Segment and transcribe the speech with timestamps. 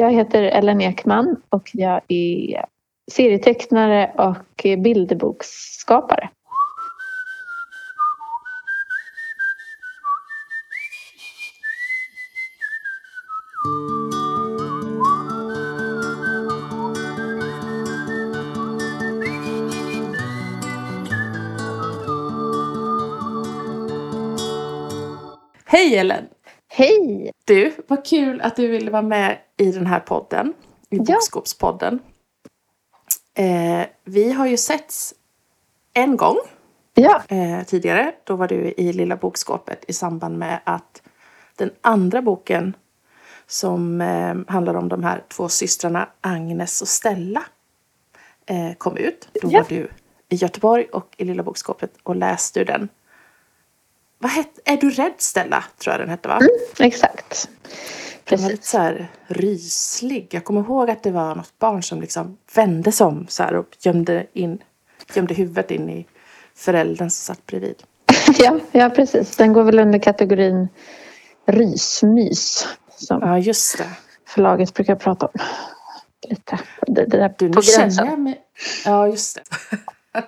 [0.00, 2.64] jag heter Ellen Ekman och jag är
[3.12, 6.28] serietecknare och bilderboksskapare.
[25.64, 26.29] Hej Ellen!
[26.80, 27.32] Hej!
[27.44, 30.54] Du, vad kul att du ville vara med i den här podden.
[30.90, 31.02] I Ja.
[31.04, 31.98] Bokskåpspodden.
[33.34, 35.14] Eh, vi har ju setts
[35.92, 36.36] en gång
[36.94, 38.12] Ja, eh, tidigare.
[38.24, 41.02] Då var du i Lilla Bokskåpet i samband med att
[41.56, 42.76] den andra boken
[43.46, 47.42] som eh, handlar om de här två systrarna Agnes och Stella
[48.46, 49.28] eh, kom ut.
[49.42, 49.58] Då Ja.
[49.58, 49.88] var du
[50.28, 52.88] i Göteborg och i Lilla Bokskåpet och läste ur den.
[54.22, 55.64] Vad hette, är du rädd Stella?
[55.78, 56.40] Tror jag den hette va?
[56.78, 57.48] exakt.
[58.24, 58.70] Den var lite Precis.
[58.70, 60.28] så här ryslig.
[60.30, 63.54] Jag kommer ihåg att det var något barn som liksom vände sig om så här
[63.54, 64.62] och gömde, in,
[65.14, 66.06] gömde huvudet in i
[66.54, 67.82] föräldern som satt bredvid.
[68.38, 69.36] Ja, ja, precis.
[69.36, 70.68] Den går väl under kategorin
[71.46, 73.90] rysmys som Ja, just det.
[74.26, 75.32] förlaget brukar prata om.
[76.28, 76.58] Lite.
[76.86, 78.22] Det, det där Du, på gränsen.
[78.24, 78.40] mig...
[78.84, 79.42] Ja, just det.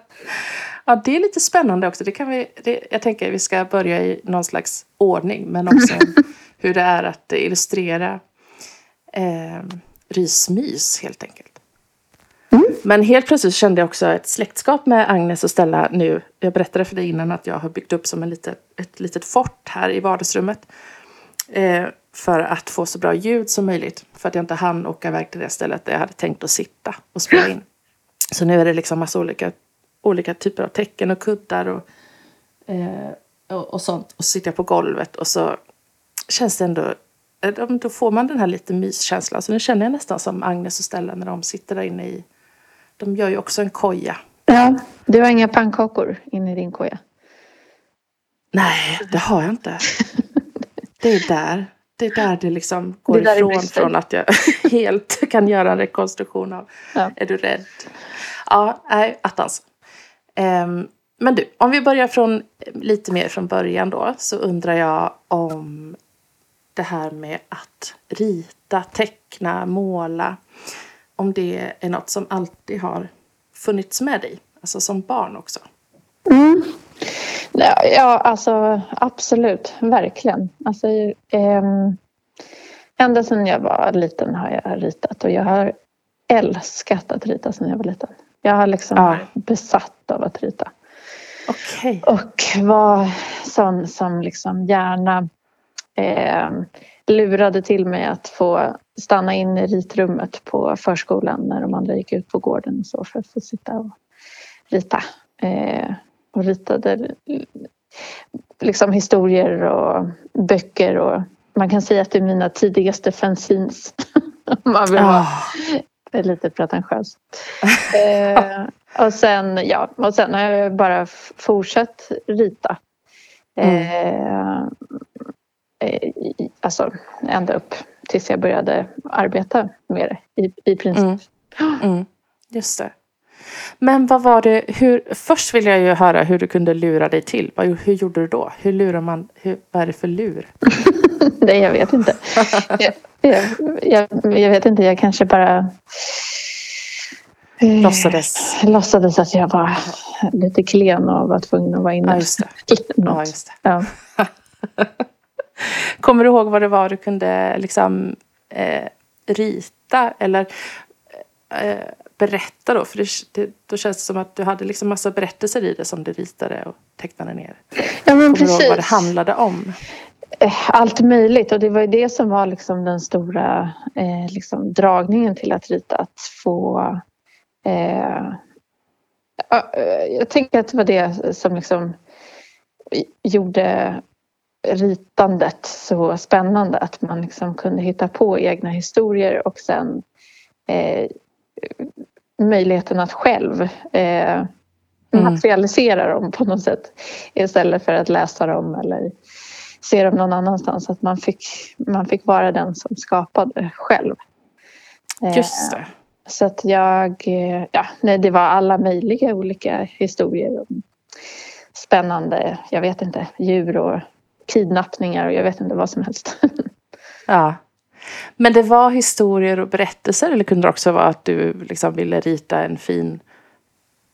[0.84, 2.04] Ja, det är lite spännande också.
[2.04, 5.68] Det kan vi, det, jag tänker att vi ska börja i någon slags ordning, men
[5.68, 5.94] också
[6.58, 8.20] hur det är att illustrera
[9.12, 9.62] eh,
[10.08, 11.52] rysmys helt enkelt.
[12.82, 16.22] Men helt plötsligt kände jag också ett släktskap med Agnes och Stella nu.
[16.40, 19.24] Jag berättade för dig innan att jag har byggt upp som en litet, ett litet
[19.24, 20.66] fort här i vardagsrummet.
[21.48, 24.04] Eh, för att få så bra ljud som möjligt.
[24.16, 26.50] För att jag inte hann åka iväg till det stället där jag hade tänkt att
[26.50, 27.62] sitta och spela in.
[28.32, 29.52] Så nu är det liksom massa olika,
[30.02, 31.88] olika typer av tecken och kuddar och,
[32.70, 33.10] eh,
[33.48, 34.14] och, och sånt.
[34.16, 35.56] Och så sitter jag på golvet och så
[36.28, 36.94] känns det ändå...
[37.40, 39.42] eh, Då får man den här lite myskänslan.
[39.42, 42.24] Så nu känner jag nästan som Agnes och Stella när de sitter där inne i...
[42.96, 44.16] De gör ju också en koja.
[44.46, 44.74] Ja,
[45.06, 46.98] du har inga pannkakor inne i din koja.
[48.52, 49.78] Nej, det har jag inte.
[51.02, 51.66] Det är där.
[51.96, 54.24] Det är där det liksom går Det ifrån från att jag
[54.70, 56.68] helt kan göra en rekonstruktion av.
[56.94, 57.10] Ja.
[57.16, 57.64] Är du rädd?
[58.50, 59.62] Ja, nej, attans.
[60.34, 60.88] Ehm,
[61.18, 62.42] men du, om vi börjar från
[62.74, 65.96] lite mer från början då så undrar jag om
[66.74, 70.36] det här med att rita, teckna, måla.
[71.16, 73.08] Om det är något som alltid har
[73.54, 75.60] funnits med dig, alltså som barn också.
[76.30, 76.62] Mm.
[77.52, 79.74] Ja, ja, alltså absolut.
[79.80, 80.48] Verkligen.
[80.64, 80.88] Alltså,
[81.28, 81.62] eh,
[82.96, 85.72] ända sedan jag var liten har jag ritat och jag har
[86.28, 88.08] älskat att rita sedan jag var liten.
[88.42, 89.02] Jag har liksom Ja.
[89.04, 90.70] varit besatt av att rita.
[91.48, 92.02] Okej.
[92.06, 93.10] Och var
[93.50, 95.28] sån som liksom gärna
[95.94, 96.50] eh,
[97.06, 102.12] lurade till mig att få stanna in i ritrummet på förskolan när de andra gick
[102.12, 103.90] ut på gården och så för att få sitta och
[104.68, 105.02] rita.
[105.42, 105.94] Eh,
[106.30, 107.14] och ritade
[108.60, 110.06] liksom historier och
[110.48, 111.22] böcker och
[111.54, 113.94] man kan säga att det är mina tidigaste fanzines.
[114.64, 115.26] Man vill Ah,
[116.12, 117.18] det är lite pretentiöst.
[117.94, 118.62] eh,
[119.06, 121.06] och, sen, ja, och sen har jag bara
[121.36, 122.76] fortsatt rita.
[123.56, 124.62] Eh,
[125.78, 126.92] eh, i- alltså
[127.28, 127.74] ända upp
[128.08, 131.28] tills jag började arbeta med det i, i princip.
[131.60, 131.80] Mm.
[131.82, 132.04] Mm,
[132.48, 132.90] just det.
[133.78, 137.22] Men vad var det, hur, först vill jag ju höra hur du kunde lura dig
[137.22, 137.50] till.
[137.54, 138.52] Vad, hur gjorde du då?
[138.58, 140.46] Hur lurar man, hur, vad är det för lur?
[141.42, 142.16] Nej, jag vet inte.
[142.78, 143.44] jag, jag,
[143.82, 145.70] jag, jag vet inte, jag kanske bara
[147.58, 148.56] eh, Låtsades?
[148.62, 149.70] låtsades att jag var
[150.32, 152.12] lite klen och var tvungen att vara inne.
[152.12, 152.96] Ja, just det.
[152.96, 153.14] Något.
[153.16, 153.52] Ja, just det.
[153.62, 153.84] Ja.
[156.00, 158.16] Kommer du ihåg vad det var du kunde liksom
[158.54, 158.88] eh,
[159.26, 160.46] rita eller
[161.54, 161.76] eh,
[162.18, 162.84] berätta då?
[162.84, 165.84] För det, det, då känns det som att du hade liksom massa berättelser i det
[165.84, 167.54] som du ritade och tecknade ner.
[168.04, 168.90] ja, men Kommer du ihåg vad det precis.
[168.90, 169.72] handlade om?
[170.38, 174.72] Eh, Allt möjligt och det var ju det som var liksom den stora eh, liksom
[174.72, 175.96] dragningen till att rita.
[175.96, 176.80] Att få...
[177.64, 178.26] Eh,
[179.50, 181.92] eh, jag tänker att det var det som liksom
[183.22, 183.94] gjorde
[184.68, 186.78] ritandet så spännande.
[186.78, 190.02] Att man liksom kunde hitta på egna historier och sen
[190.68, 191.10] eh,
[192.42, 194.44] möjligheten att själv eh,
[195.12, 196.92] materialisera dem på något sätt
[197.34, 199.10] istället för att läsa dem eller
[199.82, 200.90] se dem någon annanstans.
[200.90, 201.44] Att man fick,
[201.76, 204.14] man fick vara den som skapade själv.
[205.22, 205.86] Eh, Just det.
[206.26, 210.66] Så att jag, eh, ja, nej, det var alla möjliga olika historier.
[211.72, 214.00] Spännande, jag vet inte, djur och
[214.46, 216.36] kidnappningar och jag vet inte vad som helst.
[217.26, 217.54] Ja.
[218.36, 222.20] Men det var historier och berättelser eller kunde det också vara att du liksom ville
[222.20, 223.20] rita en fin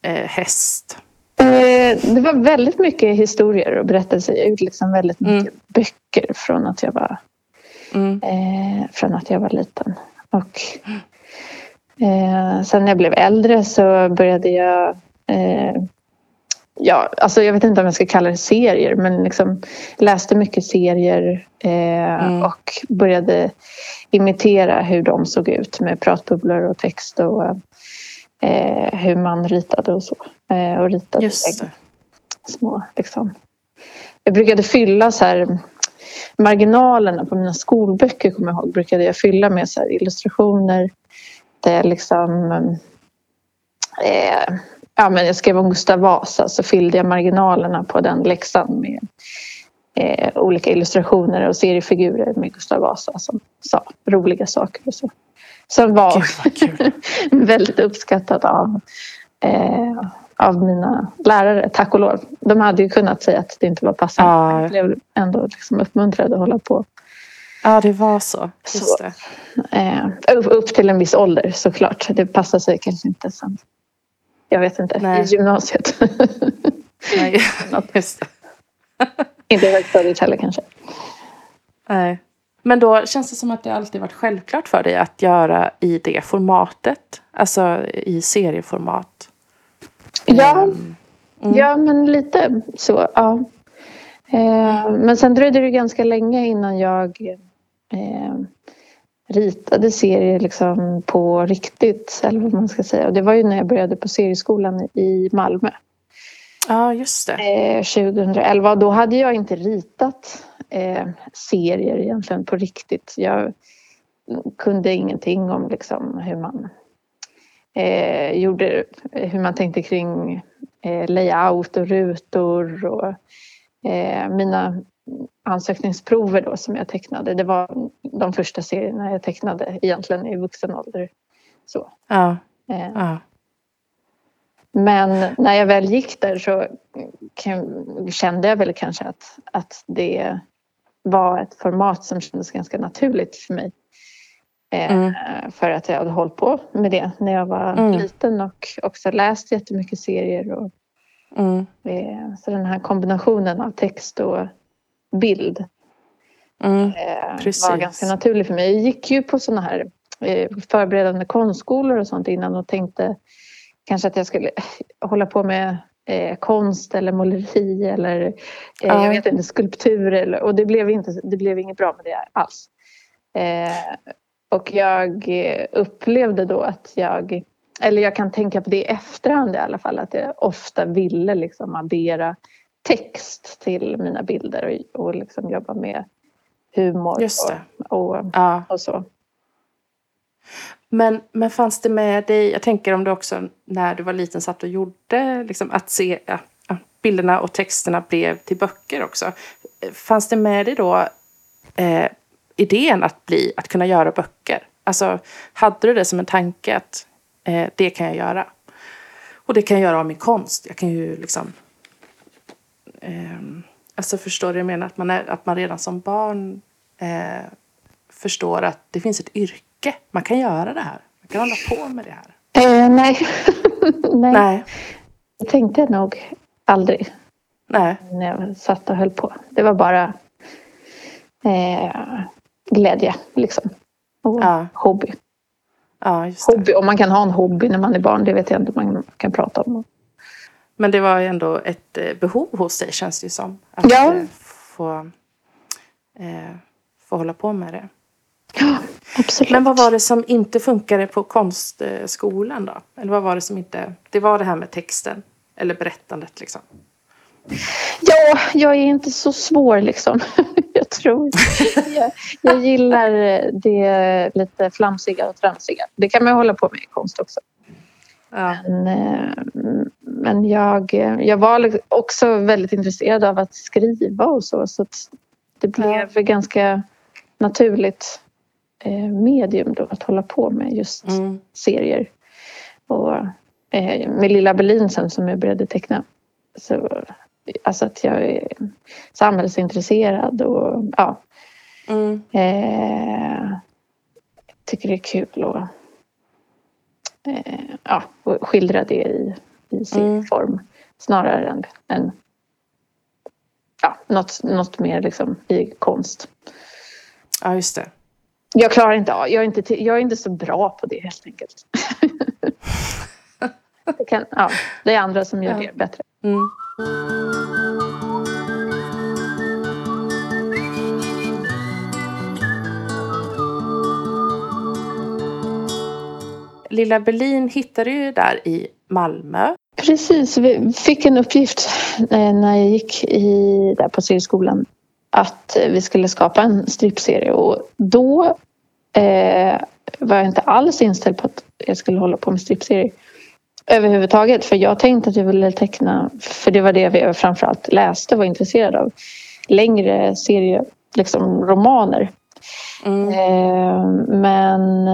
[0.03, 0.99] eh, häst?
[1.41, 4.37] Eh, det var väldigt mycket historier och berättelser.
[4.37, 5.61] Jag gjorde liksom väldigt mycket mm.
[5.69, 7.17] böcker från att jag var,
[7.95, 8.21] mm.
[8.23, 9.95] eh, från att jag var liten.
[10.31, 10.61] Och,
[12.07, 14.97] eh, sen när jag blev äldre så började jag
[15.27, 15.83] eh,
[16.79, 19.63] ja, alltså jag vet inte om jag ska kalla det serier men liksom
[19.97, 22.43] läste mycket serier eh, mm.
[22.43, 23.51] och började
[24.11, 27.57] imitera hur de såg ut med pratbubblor och text och
[28.43, 30.17] eh, hur man ritade och så.
[30.51, 31.71] Eh, och ritade Just det.
[32.49, 33.35] små liksom.
[34.25, 35.59] Jag brukade fylla så här
[36.39, 40.91] marginalerna på mina skolböcker kommer jag ihåg brukade jag fylla med så illustrationer
[41.61, 42.53] där jag liksom
[44.05, 44.55] eh,
[44.95, 49.07] ja, men jag skrev om Gustav Vasa så fyllde jag marginalerna på den läxan med
[49.95, 55.11] eh, olika illustrationer och seriefigurer med Gustav Vasa som sa roliga saker och så.
[55.69, 56.25] Som var
[57.47, 58.81] väldigt uppskattat av,
[59.41, 60.03] eh,
[60.37, 62.25] av mina lärare, tack och lov.
[62.41, 64.31] De hade ju kunnat säga att det inte var passande.
[64.33, 64.61] Ah.
[64.61, 66.85] Jag blev ändå liksom uppmuntrad att hålla på.
[67.63, 68.51] Ja, det var så.
[68.65, 69.05] Så,
[69.71, 70.07] eh,
[70.45, 72.07] upp till en viss ålder såklart.
[72.11, 73.59] Det passade sig kanske inte sen.
[74.49, 75.21] Jag vet inte, Nej.
[75.21, 76.01] i gymnasiet.
[77.17, 77.33] Nej,
[77.95, 78.27] just det.
[79.49, 80.63] inte högstadiet heller kanske.
[81.89, 82.19] Nej.
[82.69, 85.99] Men då känns det som att det alltid varit självklart för dig att göra i
[85.99, 87.23] det formatet.
[87.31, 89.29] Alltså i serieformat.
[90.27, 90.97] Ja, mm.
[91.57, 93.09] ja men lite så.
[93.15, 93.45] Ja.
[94.27, 97.21] Eh, men sen dröjde det ganska länge innan jag
[97.93, 98.35] eh,
[99.29, 103.07] ritade serier liksom på riktigt, eller vad man ska säga.
[103.07, 105.71] Och det var ju när jag började på serieskolan i Malmö.
[106.69, 107.33] Ja, just det.
[107.33, 108.75] Eh, 2011.
[108.75, 113.15] Då hade jag inte ritat eh, serier egentligen på riktigt.
[113.17, 113.53] Jag
[114.59, 116.69] kunde ingenting om liksom hur man
[117.75, 120.43] eh, gjorde, hur man tänkte kring
[120.85, 123.15] eh, layout och rutor och
[123.91, 124.83] eh, mina
[125.45, 127.35] ansökningsprover då som jag tecknade.
[127.35, 131.09] Det var de första serierna jag tecknade egentligen i vuxen ålder.
[131.67, 131.93] Så.
[132.09, 132.37] Ja.
[132.71, 132.89] Eh.
[132.95, 133.19] ja.
[134.73, 136.67] Men när jag väl gick där så
[138.11, 140.41] kände jag väl kanske att, att det
[141.03, 143.73] var ett format som kändes ganska naturligt för mig.
[144.71, 145.13] Eh, mm.
[145.51, 147.93] För att jag hade hållit på med det när jag var mm.
[147.93, 150.53] liten och också läst jättemycket serier.
[150.53, 150.71] Och,
[151.37, 151.67] mm.
[151.85, 154.47] eh, så den här kombinationen av text och
[155.17, 155.65] bild
[156.65, 158.73] mm, eh, var ganska naturlig för mig.
[158.73, 159.91] Jag gick ju på sådana här
[160.71, 163.17] förberedande konstskolor och sånt innan och tänkte
[163.89, 164.51] kanske att jag skulle
[165.01, 168.33] hålla på med eh, konst eller måleri eller eh,
[168.83, 169.05] ja.
[169.05, 170.13] jag vet inte, skulptur.
[170.13, 172.69] Eller, och det blev, inte, det blev inget bra med det alls.
[173.35, 173.97] Eh,
[174.49, 175.29] och jag
[175.73, 177.43] upplevde då att jag,
[177.81, 181.35] eller jag kan tänka på det i efterhand i alla fall, att jag ofta ville
[181.35, 182.37] liksom addera
[182.83, 186.05] text till mina bilder och, och liksom jobba med
[186.75, 187.23] humor
[187.89, 188.63] och, och, ja.
[188.69, 189.05] och, så.
[190.89, 194.41] Men, men fanns det med dig, jag tänker om du också när du var liten
[194.41, 196.39] satt och gjorde, liksom att se ja,
[197.03, 199.33] bilderna och texterna blev till böcker också.
[199.93, 201.09] Fanns det med dig då
[201.77, 202.09] eh,
[202.57, 204.67] idén att, bli, att kunna göra böcker?
[204.85, 205.19] Alltså,
[205.53, 207.07] hade du det som en tanke att
[207.45, 208.47] eh, det kan jag göra?
[209.35, 210.67] Och det kan jag göra av min konst.
[210.67, 211.53] Jag kan ju liksom
[213.01, 213.39] eh,
[213.95, 214.87] alltså förstår du jag menar?
[214.87, 216.63] Att man, är, att man redan som barn
[216.99, 217.45] eh,
[218.13, 219.63] förstår att det finns ett yrke.
[220.11, 220.99] Man kan göra det här.
[221.21, 222.37] Man kan hålla på med det här.
[222.53, 223.19] Eh, nej.
[224.13, 224.33] nej.
[224.33, 224.65] nej.
[225.39, 227.15] Det tänkte jag nog aldrig.
[227.69, 227.97] Nej.
[228.13, 229.33] När jag satt och höll på.
[229.51, 230.13] Det var bara
[231.45, 232.21] eh,
[232.71, 233.71] glädje liksom.
[234.23, 234.67] Och ja.
[234.73, 235.13] hobby.
[235.99, 236.75] Ja, hobby.
[236.75, 238.85] Om man kan ha en hobby när man är barn, det vet jag inte om
[238.85, 239.85] man kan prata om.
[240.77, 243.59] Men det var ju ändå ett eh, behov hos dig känns det ju som.
[243.71, 244.15] Att ja.
[244.15, 245.11] Eh, få,
[246.19, 246.57] eh,
[247.01, 247.89] få hålla på med det.
[248.55, 248.79] Ja,
[249.17, 249.51] absolut.
[249.51, 252.79] Men vad var det som inte funkade på konstskolan då?
[253.01, 253.93] Eller vad var det som inte...
[254.11, 255.23] Det var det här med texten.
[255.57, 256.61] Eller berättandet liksom.
[258.01, 260.21] Ja, jag är inte så svår liksom.
[260.73, 261.31] Jag tror
[261.95, 262.11] jag,
[262.43, 263.11] jag gillar
[263.53, 265.87] det lite flamsiga och tramsiga.
[265.97, 267.41] Det kan man hålla på med i konst också.
[268.31, 268.57] Ja.
[268.69, 274.67] Men, men jag, jag var också väldigt intresserad av att skriva och så.
[274.67, 274.87] Så
[275.59, 276.23] det blev ja.
[276.23, 276.83] ganska
[277.39, 278.28] naturligt eh,
[279.11, 281.41] medium då att hålla på med just mm.
[281.53, 282.11] serier.
[282.87, 283.17] Och
[283.71, 286.05] eh, med Lilla Berlin sen som jag började teckna.
[286.57, 287.05] Så,
[287.63, 288.49] alltså att jag är
[289.13, 291.21] samhällsintresserad och ja.
[291.89, 292.23] Mm.
[292.33, 293.59] Eh,
[294.65, 295.69] tycker det är kul att
[297.27, 298.03] eh, ja,
[298.41, 299.35] skildra det i,
[299.71, 300.25] i sin Mm.
[300.25, 300.61] form
[300.99, 302.13] snarare än, än
[303.83, 306.29] ja, något, något mer liksom i konst.
[307.43, 307.91] Ja, just det.
[308.55, 311.23] Jag klarar inte av, jag är inte, jag är inte så bra på det helt
[311.27, 311.67] enkelt.
[313.99, 314.51] det, kan, ja,
[314.85, 315.59] det är andra som gör Ja.
[315.59, 316.03] det bättre.
[316.25, 316.51] Mm.
[326.71, 329.55] Lilla Berlin hittade ju där i Malmö.
[329.77, 331.69] Precis, vi fick en uppgift
[332.11, 334.65] eh, när jag gick i, där på seriskolan
[335.11, 338.25] att vi skulle skapa en strippserie och då
[338.93, 339.61] eh,
[339.99, 342.91] var jag inte alls inställd på att jag skulle hålla på med strippserie
[343.67, 348.15] överhuvudtaget för jag tänkte att jag ville teckna, för det var det vi framförallt läste
[348.15, 348.91] och var intresserad av,
[349.49, 352.11] längre serie, liksom romaner.
[352.85, 353.09] Mm.
[353.09, 354.89] Eh, men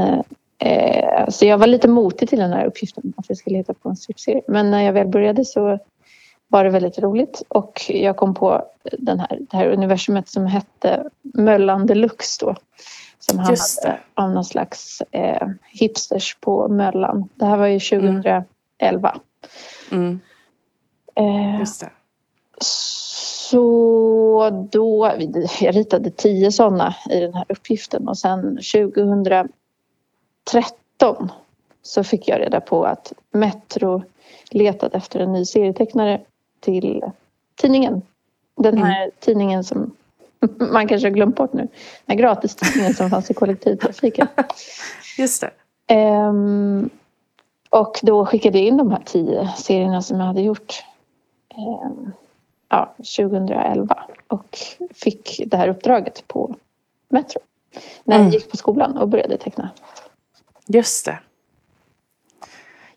[0.59, 3.89] eh, så jag var lite motig till den här uppgiften att vi skulle hitta på
[3.89, 4.43] en strippserie.
[4.49, 5.79] Men när jag väl började så
[6.55, 11.11] var det väldigt roligt och jag kom på den här, det här universumet som hette
[11.23, 12.57] Möllan Deluxe då.
[13.19, 17.29] Som handlade om någon slags eh, hipsters på Möllan.
[17.35, 18.45] Det här var ju 2011.
[19.91, 20.21] Mm.
[21.15, 21.91] Eh, Just det.
[22.61, 25.13] så då,
[25.61, 29.49] jag ritade tio sådana i den här uppgiften och sen 2013
[31.83, 34.03] så fick jag reda på att Metro
[34.51, 36.21] letat efter en ny serietecknare
[36.65, 37.03] till
[37.55, 38.03] tidningen.
[38.57, 39.91] Den här tidningen som
[40.73, 41.61] man kanske har glömt bort nu.
[41.61, 41.69] Den
[42.07, 44.29] här gratistidningen som fanns i kollektivtrafiken.
[45.19, 45.51] Just det.
[45.87, 46.91] Ehm,
[47.71, 50.85] och då skickade jag in de här tio serierna som jag hade gjort
[51.57, 52.13] ehm,
[52.69, 54.59] ja, 2011 och
[54.95, 56.55] fick det här uppdraget på
[57.09, 57.41] Metro.
[58.05, 58.33] När jag Mm.
[58.33, 59.71] gick på skolan och började teckna.
[60.67, 61.19] Just det.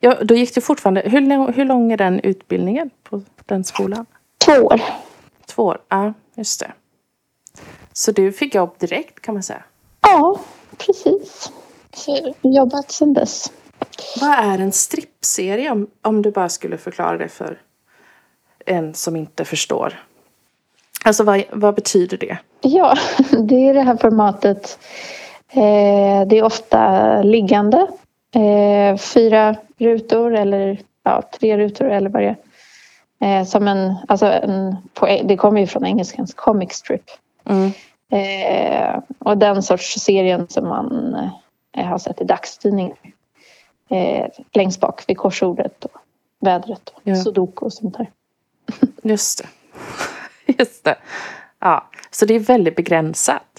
[0.08, 1.02] Ja, då gick det fortfarande.
[1.06, 4.06] Hur, hur lång är den utbildningen på den skolan?
[4.38, 4.82] Två år.
[5.46, 5.82] Två år?
[5.90, 6.72] Ja, just det.
[7.94, 9.64] Så du fick jobb direkt kan man säga.
[10.02, 10.40] Ja,
[10.78, 11.52] precis.
[11.94, 13.52] Så jobbat sedan dess.
[14.22, 17.62] Vad är en strippserie om, om du bara skulle förklara det för
[18.66, 20.04] en som inte förstår?
[21.04, 22.38] Alltså vad, vad betyder det?
[22.62, 22.98] Ja,
[23.40, 24.80] det är det här formatet.
[25.50, 27.88] Eh, det är ofta liggande.
[28.36, 32.38] Eh, fyra rutor eller ja, tre rutor eller vad det är.
[33.20, 37.12] Eh, som en, alltså en, på, det kommer ju från engelskans comic strip.
[37.46, 37.72] Mm.
[38.12, 41.16] Eh, och den sorts serien som man
[41.78, 42.98] eh, har sett i dagstidningar.
[43.90, 45.98] Eh, längst bak vid korsordet och
[46.40, 47.16] vädret och Ja.
[47.16, 48.12] sudoku och sånt där.
[49.04, 49.48] Just det.
[50.58, 50.96] Just det.
[51.60, 53.57] Ja, så det är väldigt begränsat.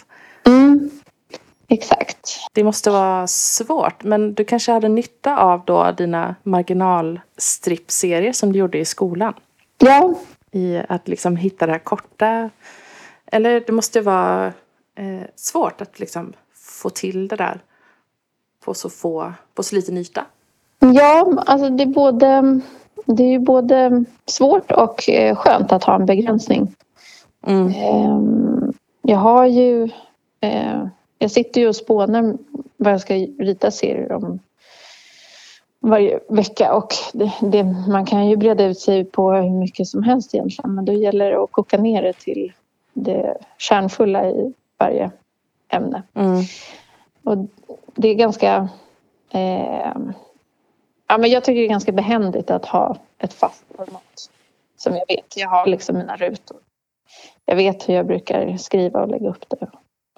[1.69, 2.39] Exakt.
[2.53, 8.59] Det måste vara svårt, men du kanske hade nytta av då dina marginalstrippserier som du
[8.59, 9.35] gjorde i skolan.
[9.79, 10.15] Ja,
[10.51, 12.51] I att liksom hitta det här korta.
[13.27, 14.47] Eller det måste vara
[14.95, 17.61] eh, svårt att liksom få till det där
[18.65, 20.25] på så få, på så liten yta.
[20.79, 22.61] Ja, alltså det är både,
[23.05, 26.75] det är både svårt och eh, skönt att ha en begränsning.
[27.47, 27.69] Mm.
[27.69, 28.73] Ehm,
[29.03, 29.89] Jag har ju...
[31.19, 32.37] Jag sitter ju och spånar
[32.77, 34.39] vad jag ska rita serier om
[35.81, 40.03] varje vecka och det, det, man kan ju breda ut sig på hur mycket som
[40.03, 42.53] helst egentligen men då gäller det att koka ner det till
[42.93, 45.11] det kärnfulla i varje
[45.69, 46.03] ämne.
[46.15, 46.43] Mm.
[47.25, 47.37] Och
[47.95, 48.69] det är ganska...
[49.31, 49.97] Eh,
[51.09, 54.31] ja, men jag tycker det är ganska behändigt att ha ett fast format.
[54.77, 55.37] Som jag vet.
[55.37, 56.57] Jag har liksom mina rutor.
[57.45, 59.67] Jag vet hur jag brukar skriva och lägga upp det.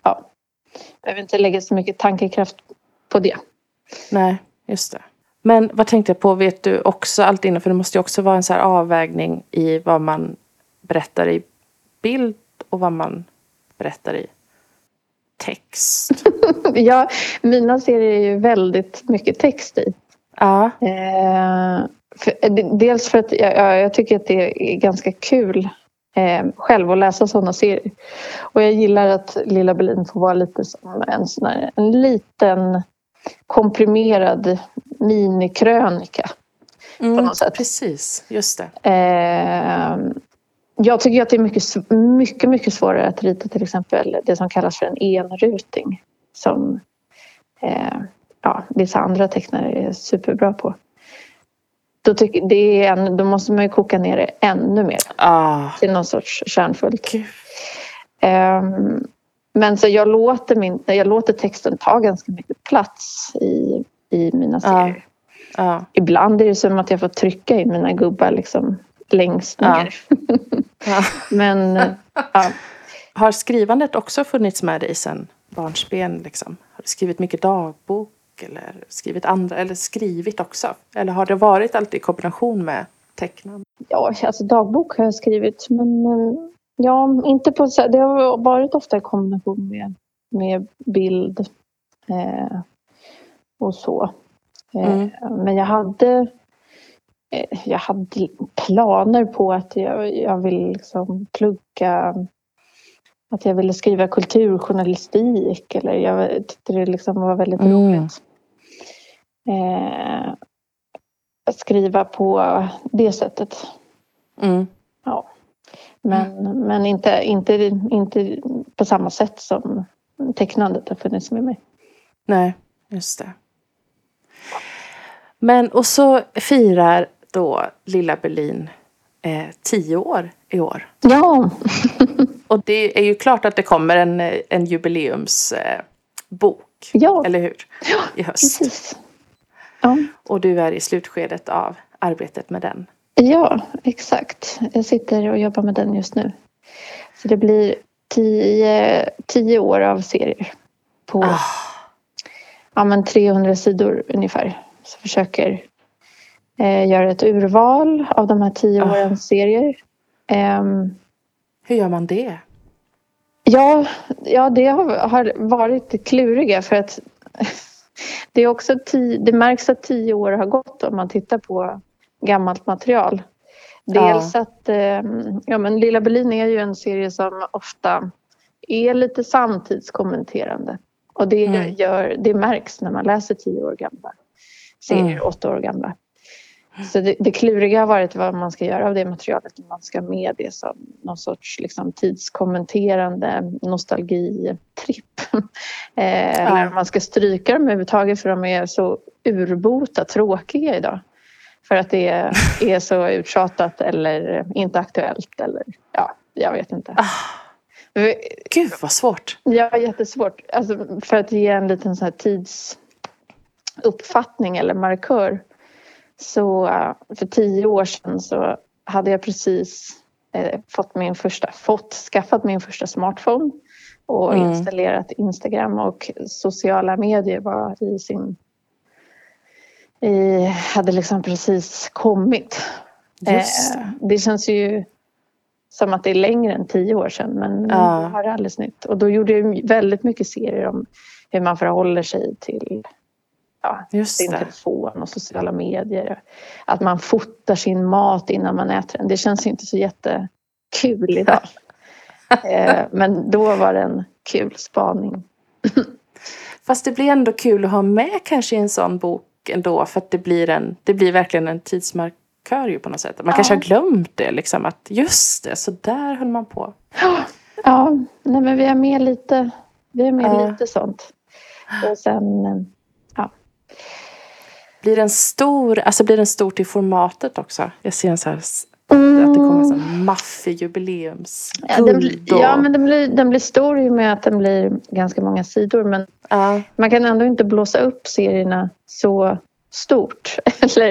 [0.02, 0.26] Ja.
[0.72, 2.56] Jag behöver inte lägga så mycket tankekraft
[3.08, 3.36] på det.
[4.10, 4.36] Nej,
[4.66, 5.02] just det.
[5.42, 8.22] Men vad tänkte jag på, vet du också allt innan, för det måste ju också
[8.22, 10.36] vara en så här avvägning i vad man
[10.80, 11.42] berättar i
[12.02, 12.34] bild
[12.68, 13.24] och vad man
[13.78, 14.26] berättar i
[15.36, 16.10] text.
[16.74, 17.08] Ja,
[17.42, 19.94] mina serier är ju väldigt mycket text i.
[20.36, 21.80] Ja, Eh,
[22.16, 25.68] för, d- dels för att jag, jag tycker att det är ganska kul
[26.20, 27.90] eh, själv att läsa sådana serier.
[28.40, 32.82] Och jag gillar att Lilla Berlin får vara lite som en, sån här, en liten
[33.46, 36.30] komprimerad minikrönika.
[37.00, 37.54] mm, något sätt.
[37.54, 38.90] precis, just det.
[38.90, 39.98] Eh,
[40.76, 44.48] jag tycker att det är mycket, mycket, mycket svårare att rita till exempel det som
[44.48, 46.02] kallas för en enruting.
[46.32, 46.80] Som
[47.60, 47.98] eh,
[48.42, 50.74] ja, vissa andra tecknare är superbra på.
[52.02, 55.70] Då, tycker, det är en, då måste man ju koka ner det ännu mer Ah,
[55.80, 57.12] till någon sorts kärnfullt.
[58.20, 59.04] Ehm,
[59.52, 64.60] men så jag låter, min, jag låter texten ta ganska mycket plats i, i mina
[64.60, 65.04] serier.
[65.56, 65.64] Ja.
[65.64, 65.84] Ja.
[65.92, 68.76] Ibland är det som att jag får trycka in mina gubbar liksom
[69.08, 69.76] längst Ja.
[69.82, 69.94] ner.
[70.86, 71.02] Ja.
[71.36, 72.46] Men eh,
[73.12, 76.18] Har skrivandet också funnits med dig sedan barnsben?
[76.18, 76.56] Liksom?
[76.72, 78.10] Har du skrivit mycket dagbok?
[78.42, 79.56] Eller skrivit andra?
[79.56, 80.74] Eller skrivit också?
[80.94, 83.64] Eller har det varit alltid i kombination med tecknande?
[83.88, 86.34] ja, alltså dagbok har jag skrivit men eh,
[86.76, 89.94] ja, inte på Det har varit ofta i kombination med,
[90.30, 91.40] med bild
[92.08, 92.60] eh,
[93.60, 94.02] och så.
[94.04, 94.10] Eh,
[95.00, 95.10] Mm.
[95.44, 96.26] Men jag hade
[97.30, 98.28] eh, jag hade
[98.66, 102.14] planer på att jag, jag ville liksom plugga
[103.34, 107.72] att jag ville skriva kulturjournalistik eller jag tyckte det liksom var väldigt Mm.
[107.72, 108.22] roligt.
[109.48, 110.34] Eh,
[111.52, 113.66] skriva på det sättet.
[114.42, 114.66] Mm.
[116.02, 117.54] Men, men inte, inte,
[117.90, 118.38] inte
[118.76, 119.84] på samma sätt som
[120.36, 121.60] tecknandet har funnits med mig.
[122.26, 122.54] Nej,
[122.88, 123.30] just det.
[125.38, 128.70] Men och så firar då Lilla Berlin
[129.22, 130.92] eh, tio år i år.
[131.00, 131.50] Ja,
[132.46, 135.60] Och det är ju klart att det kommer en, en jubileumsbok,
[136.40, 136.56] eh,
[136.92, 137.56] ja eller hur?
[138.14, 138.58] I höst.
[138.58, 138.98] precis.
[139.80, 139.96] Ja.
[140.28, 142.86] Och du är i slutskedet av arbetet med den.
[143.14, 144.60] Ja, exakt.
[144.72, 146.32] Jag sitter och jobbar med den just nu.
[147.22, 147.74] Så det blir
[148.08, 150.52] tio, tio år av serier
[151.06, 151.38] på Ah,
[152.74, 154.62] ja, men 300 sidor ungefär.
[154.82, 155.62] Så jag försöker
[156.58, 158.90] eh, göra ett urval av de här tio Ah.
[158.90, 159.76] årens serier.
[160.26, 160.94] Ehm,
[161.66, 162.38] hur gör man det?
[163.44, 163.86] ja,
[164.24, 166.98] ja, det har, har varit kluriga för att
[168.32, 171.80] det, är också ti, det märks att tio år har gått om man tittar på
[172.26, 173.22] gammalt material.
[173.84, 175.02] Dels att eh,
[175.46, 178.10] ja, men Lilla Berlin är ju en serie som ofta
[178.68, 180.78] är lite samtidskommenterande.
[181.12, 181.74] Och det, Mm.
[181.74, 184.12] gör, det märks när man läser tio år gamla
[184.84, 185.22] serier, Mm.
[185.22, 185.94] åtta år gamla.
[186.84, 189.58] Så det, det kluriga har varit vad man ska göra av det materialet.
[189.58, 195.20] Om man ska med det som någon sorts liksom, tidskommenterande nostalgitripp.
[195.94, 201.00] eh, Eller om man ska stryka dem överhuvudtaget för de är så urbota tråkiga idag.
[201.68, 206.94] För att det är, är så uttjatat eller inte aktuellt eller ja, jag vet inte.
[206.96, 207.04] Ah,
[208.50, 209.38] gud vad svårt.
[209.42, 210.42] Ja, jättesvårt.
[210.52, 212.12] Alltså, för att ge en liten så här
[213.76, 215.42] tidsuppfattning eller markör.
[216.20, 219.90] Så eh, för tio år sedan så hade jag precis
[220.32, 223.50] eh, fått min första, fått, skaffat min första smartphone
[224.06, 224.50] och Mm.
[224.50, 228.36] installerat Instagram och sociala medier var i sin
[230.00, 232.60] i, hade liksom precis kommit.
[233.20, 234.08] Just Eh, det.
[234.08, 234.84] det känns ju
[235.68, 238.00] som att det är längre än tio år sedan men Ja.
[238.00, 238.84] det var alldeles nytt.
[238.84, 240.86] Och då gjorde jag väldigt mycket serier om
[241.30, 242.82] hur man förhåller sig till
[243.62, 244.38] ja, Just sin det.
[244.38, 246.22] telefon och sociala medier.
[246.64, 249.08] Att man fotar sin mat innan man äter den.
[249.08, 251.40] Det känns inte så jättekul idag.
[252.44, 255.24] eh, men då var det en kul spaning.
[256.66, 260.00] Fast det blir ändå kul att ha med kanske i en sån bok ändå för
[260.00, 263.18] att det blir, en, det blir verkligen en tidsmarkör ju på något sätt.
[263.18, 263.32] Man Ja.
[263.32, 266.74] kanske har glömt det liksom att just det, så där höll man på.
[267.64, 267.90] Ja,
[268.22, 269.50] nej men vi är med lite,
[269.92, 270.50] vi är med Ja.
[270.50, 271.12] lite sånt.
[271.90, 272.56] Och sen, eh,
[274.82, 277.70] Blir den stor, alltså blir den stor till formatet också?
[277.82, 282.22] Jag ser en så här, att det kommer en sån maffig jubileumsguld.
[282.26, 285.20] Ja, ja, men den blir, den blir stor i och med att den blir ganska
[285.22, 285.84] många sidor.
[285.84, 289.38] Men Ja, man kan ändå inte blåsa upp serierna så
[289.72, 290.36] stort.
[290.60, 290.88] Eller,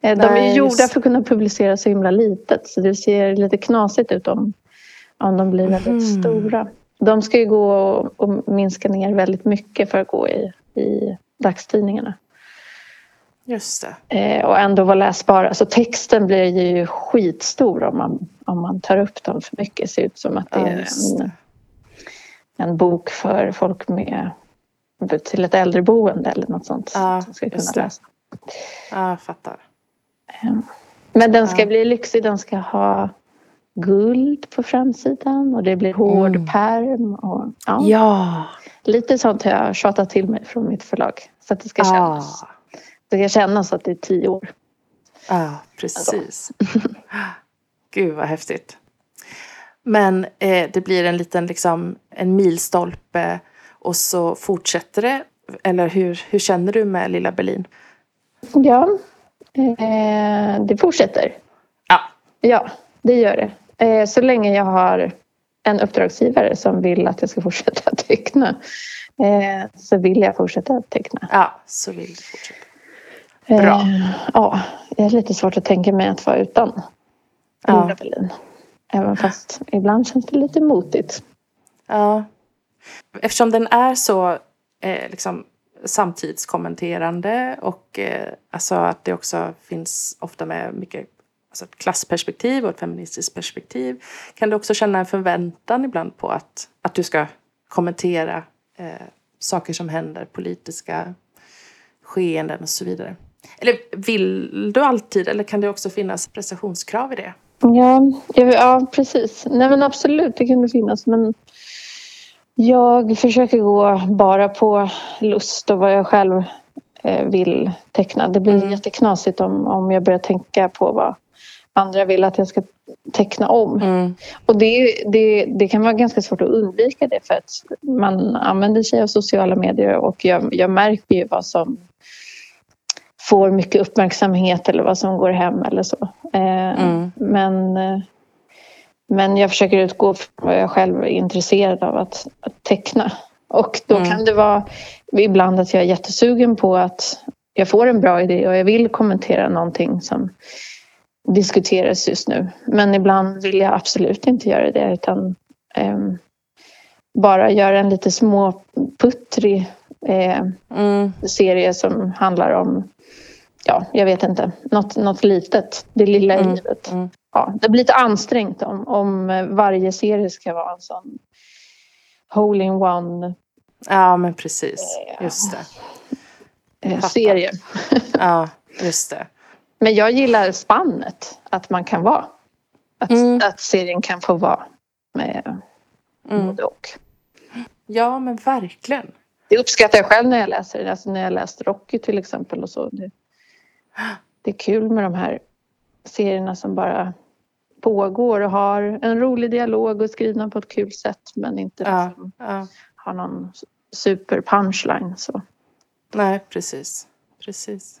[0.00, 2.66] eh, de är gjorda just- för att kunna publicera så himla litet.
[2.68, 4.52] Så det ser lite knasigt ut om,
[5.18, 6.22] om de blir väldigt Mhm.
[6.22, 6.68] stora.
[7.00, 11.16] De ska ju gå och, och minska ner väldigt mycket för att gå i, i
[11.48, 12.14] dagstidningarna.
[13.44, 14.18] just det.
[14.18, 15.54] Eh, och ändå vara läsbara.
[15.54, 19.84] Så texten blir ju skitstor om man, om man tar upp dem för mycket.
[19.84, 20.86] Det ser ut som att det är
[21.20, 21.30] en,
[22.56, 24.30] en bok för folk med
[25.24, 26.92] till ett äldreboende eller något sånt.
[26.94, 27.82] Ja, som ska kunna det.
[27.82, 28.02] läsa.
[28.90, 29.56] Ja, jag fattar.
[31.12, 31.66] Men den ska Ja.
[31.66, 32.22] bli lyxig.
[32.22, 33.08] Den ska ha
[33.74, 36.46] guld på framsidan och det blir hård Mm.
[36.46, 37.14] pärm.
[37.14, 38.44] Och, ja, Ja.
[38.82, 41.12] Lite sånt har jag tjatat till mig från mitt förlag.
[41.40, 42.48] Så att det ska kännas, Ah,
[43.08, 44.48] det ska kännas att det är tio år.
[45.28, 46.52] ja, precis.
[47.90, 48.76] Gud vad häftigt.
[49.82, 55.24] Men eh, det blir en liten liksom en milstolpe och så fortsätter det.
[55.62, 57.66] Eller hur, hur känner du med Lilla Berlin?
[58.54, 58.88] Ja,
[59.52, 61.32] eh, det fortsätter.
[61.88, 62.00] Ja.
[62.40, 62.68] Ja,
[63.02, 63.50] det gör det.
[63.78, 65.12] Eh, så länge jag har
[65.62, 68.48] en uppdragsgivare som vill att jag ska fortsätta teckna
[69.18, 71.28] eh, så vill jag fortsätta teckna.
[71.32, 72.60] Ja, så vill du fortsätta.
[73.46, 73.80] Bra.
[73.80, 74.60] Eh, ja,
[74.90, 76.82] det är lite svårt att tänka mig att vara utan
[77.66, 77.94] Ja.
[77.98, 78.32] Berlin.
[78.92, 81.22] Även fast ibland känns det lite motigt.
[81.86, 82.24] Ja.
[83.20, 84.30] Eftersom den är så
[84.80, 85.44] eh, liksom,
[85.84, 91.06] samtidskommenterande och eh, alltså att det också finns ofta med mycket
[91.54, 94.02] alltså ett klassperspektiv och ett feministiskt perspektiv.
[94.34, 97.26] Kan du också känna en förväntan ibland på att, att du ska
[97.68, 98.42] kommentera
[98.78, 99.06] eh,
[99.38, 101.14] saker som händer, politiska
[102.04, 103.16] skeenden och så vidare?
[103.58, 107.34] Eller vill du alltid, eller kan det också finnas prestationskrav i det?
[107.60, 108.00] Ja,
[108.34, 109.46] ja, precis.
[109.50, 111.06] Nej men absolut, det kan det finnas.
[111.06, 111.34] Men
[112.54, 114.88] jag försöker gå bara på
[115.20, 116.42] lust och vad jag själv
[117.02, 118.28] eh, vill teckna.
[118.28, 118.70] Det blir Mm.
[118.70, 121.14] jätteknasigt om, om jag börjar tänka på vad
[121.74, 122.62] andra vill att jag ska
[123.12, 123.82] teckna om.
[123.82, 124.14] Mm.
[124.46, 128.82] Och det, det, det kan vara ganska svårt att undvika det för att man använder
[128.82, 131.76] sig av sociala medier och jag, jag märker ju vad som
[133.28, 136.08] får mycket uppmärksamhet eller vad som går hem eller så.
[136.32, 137.12] Eh, Mm.
[137.16, 137.98] Men, eh,
[139.08, 143.12] men jag försöker utgå från vad jag själv är intresserad av att, att teckna.
[143.48, 144.10] Och då Mm.
[144.10, 144.62] kan det vara
[145.12, 147.18] ibland att jag är jättesugen på att
[147.54, 150.30] jag får en bra idé och jag vill kommentera någonting som
[151.28, 152.48] diskuteras just nu.
[152.66, 155.34] Men ibland vill jag absolut inte göra det utan
[155.74, 156.18] ehm,
[157.18, 159.72] bara göra en lite småputtrig
[160.06, 161.12] eh, Mm.
[161.28, 162.88] serie som handlar om,
[163.64, 165.86] ja, jag vet inte, något, något litet.
[165.92, 166.92] Det lilla Mm, livet.
[166.92, 167.08] mm.
[167.32, 171.18] Ja, det blir lite ansträngt om, om eh, varje serie ska vara en sån
[172.28, 173.34] hole in one
[173.88, 174.98] Ja, men precis.
[175.20, 175.58] Just det.
[176.88, 177.50] eh, serie.
[178.18, 178.48] Ja,
[178.82, 179.26] just det.
[179.78, 182.26] Men jag gillar spannet att man kan vara.
[182.98, 183.40] Att, Mm.
[183.44, 184.66] att serien kan få vara
[185.14, 185.60] med
[186.30, 186.46] Mm.
[186.46, 186.88] både och.
[187.86, 189.12] Ja, men verkligen.
[189.48, 190.90] Det uppskattar jag själv när jag läser det.
[190.90, 192.88] Alltså när jag läst Rocky till exempel och så.
[192.92, 193.10] Det,
[194.42, 195.38] det är kul med de här
[196.04, 197.14] serierna som bara
[197.80, 202.04] pågår och har en rolig dialog och skrivna på ett kul sätt men inte Ja,
[202.06, 202.66] liksom ja.
[202.94, 203.52] har någon
[203.92, 205.14] super punchline.
[205.16, 205.40] Så.
[206.14, 207.06] Nej, precis.
[207.44, 208.00] Precis.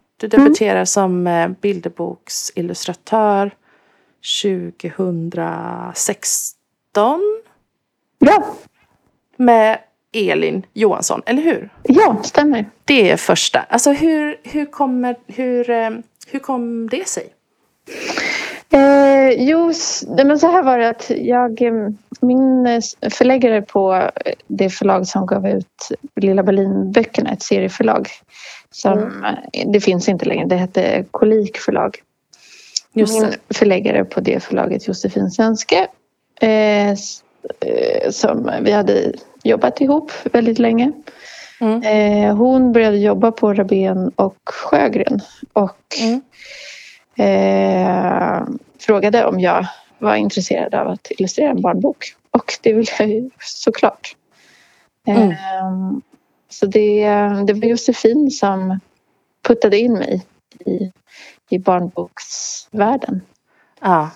[0.21, 3.51] Du debuterar som eh, bilderboksillustratör
[4.43, 7.19] 2016
[8.19, 8.45] Ja,
[9.37, 9.79] med
[10.13, 11.69] Elin Johansson, eller hur?
[11.83, 12.65] ja, stämmer.
[12.85, 13.59] Det är första.
[13.59, 15.89] Alltså hur, hur, kommer, hur, eh,
[16.27, 17.33] hur kom det sig?
[18.69, 19.73] Eh, jo,
[20.25, 21.73] men så här var det att jag, eh,
[22.21, 22.81] min
[23.11, 24.09] förläggare på
[24.47, 28.09] det förlag som gav ut Lilla Berlin-böckerna, ett serieförlag
[28.71, 31.97] som eh, det finns inte längre, det hette Kolik förlag.
[32.93, 35.87] Just Min förläggare på det förlaget, Josefin Svenske,
[36.41, 36.95] eh, eh,
[38.09, 40.91] som vi hade jobbat ihop väldigt länge.
[41.61, 41.83] Mm.
[41.83, 45.21] Eh, hon började jobba på Rabén och Sjögren
[45.53, 46.21] och Mm.
[47.17, 48.47] eh,
[48.79, 49.65] frågade om jag
[49.99, 52.15] var intresserad av att illustrera en barnbok.
[52.31, 54.15] Och det ville jag ju såklart.
[55.07, 55.33] Mm.
[56.51, 57.05] Så det,
[57.47, 58.79] det var Josefin som
[59.47, 60.25] puttade in mig
[60.65, 60.91] i,
[61.49, 63.21] i barnboksvärlden.
[63.81, 64.09] Ja.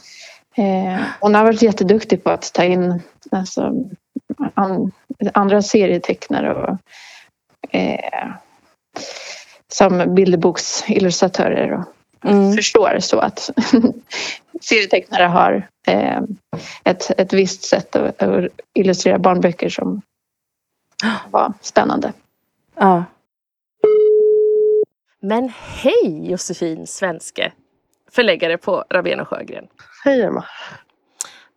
[0.57, 3.73] Eh, hon har varit jätteduktig på att ta in alltså,
[4.53, 4.91] an,
[5.33, 6.77] andra serietecknare och,
[7.75, 8.31] eh,
[9.67, 11.85] som bilderboksillustratörer och
[12.25, 12.53] Mm.
[12.53, 13.49] förstår så att
[14.61, 16.21] serietecknare har eh,
[16.83, 20.01] ett, ett visst sätt att, att illustrera barnböcker som
[21.31, 22.13] var spännande.
[22.75, 23.03] Ja.
[25.21, 27.53] Men hej Josefin Svenske,
[28.11, 29.67] förläggare på Rabén och Sjögren.
[30.03, 30.45] Hej Emma.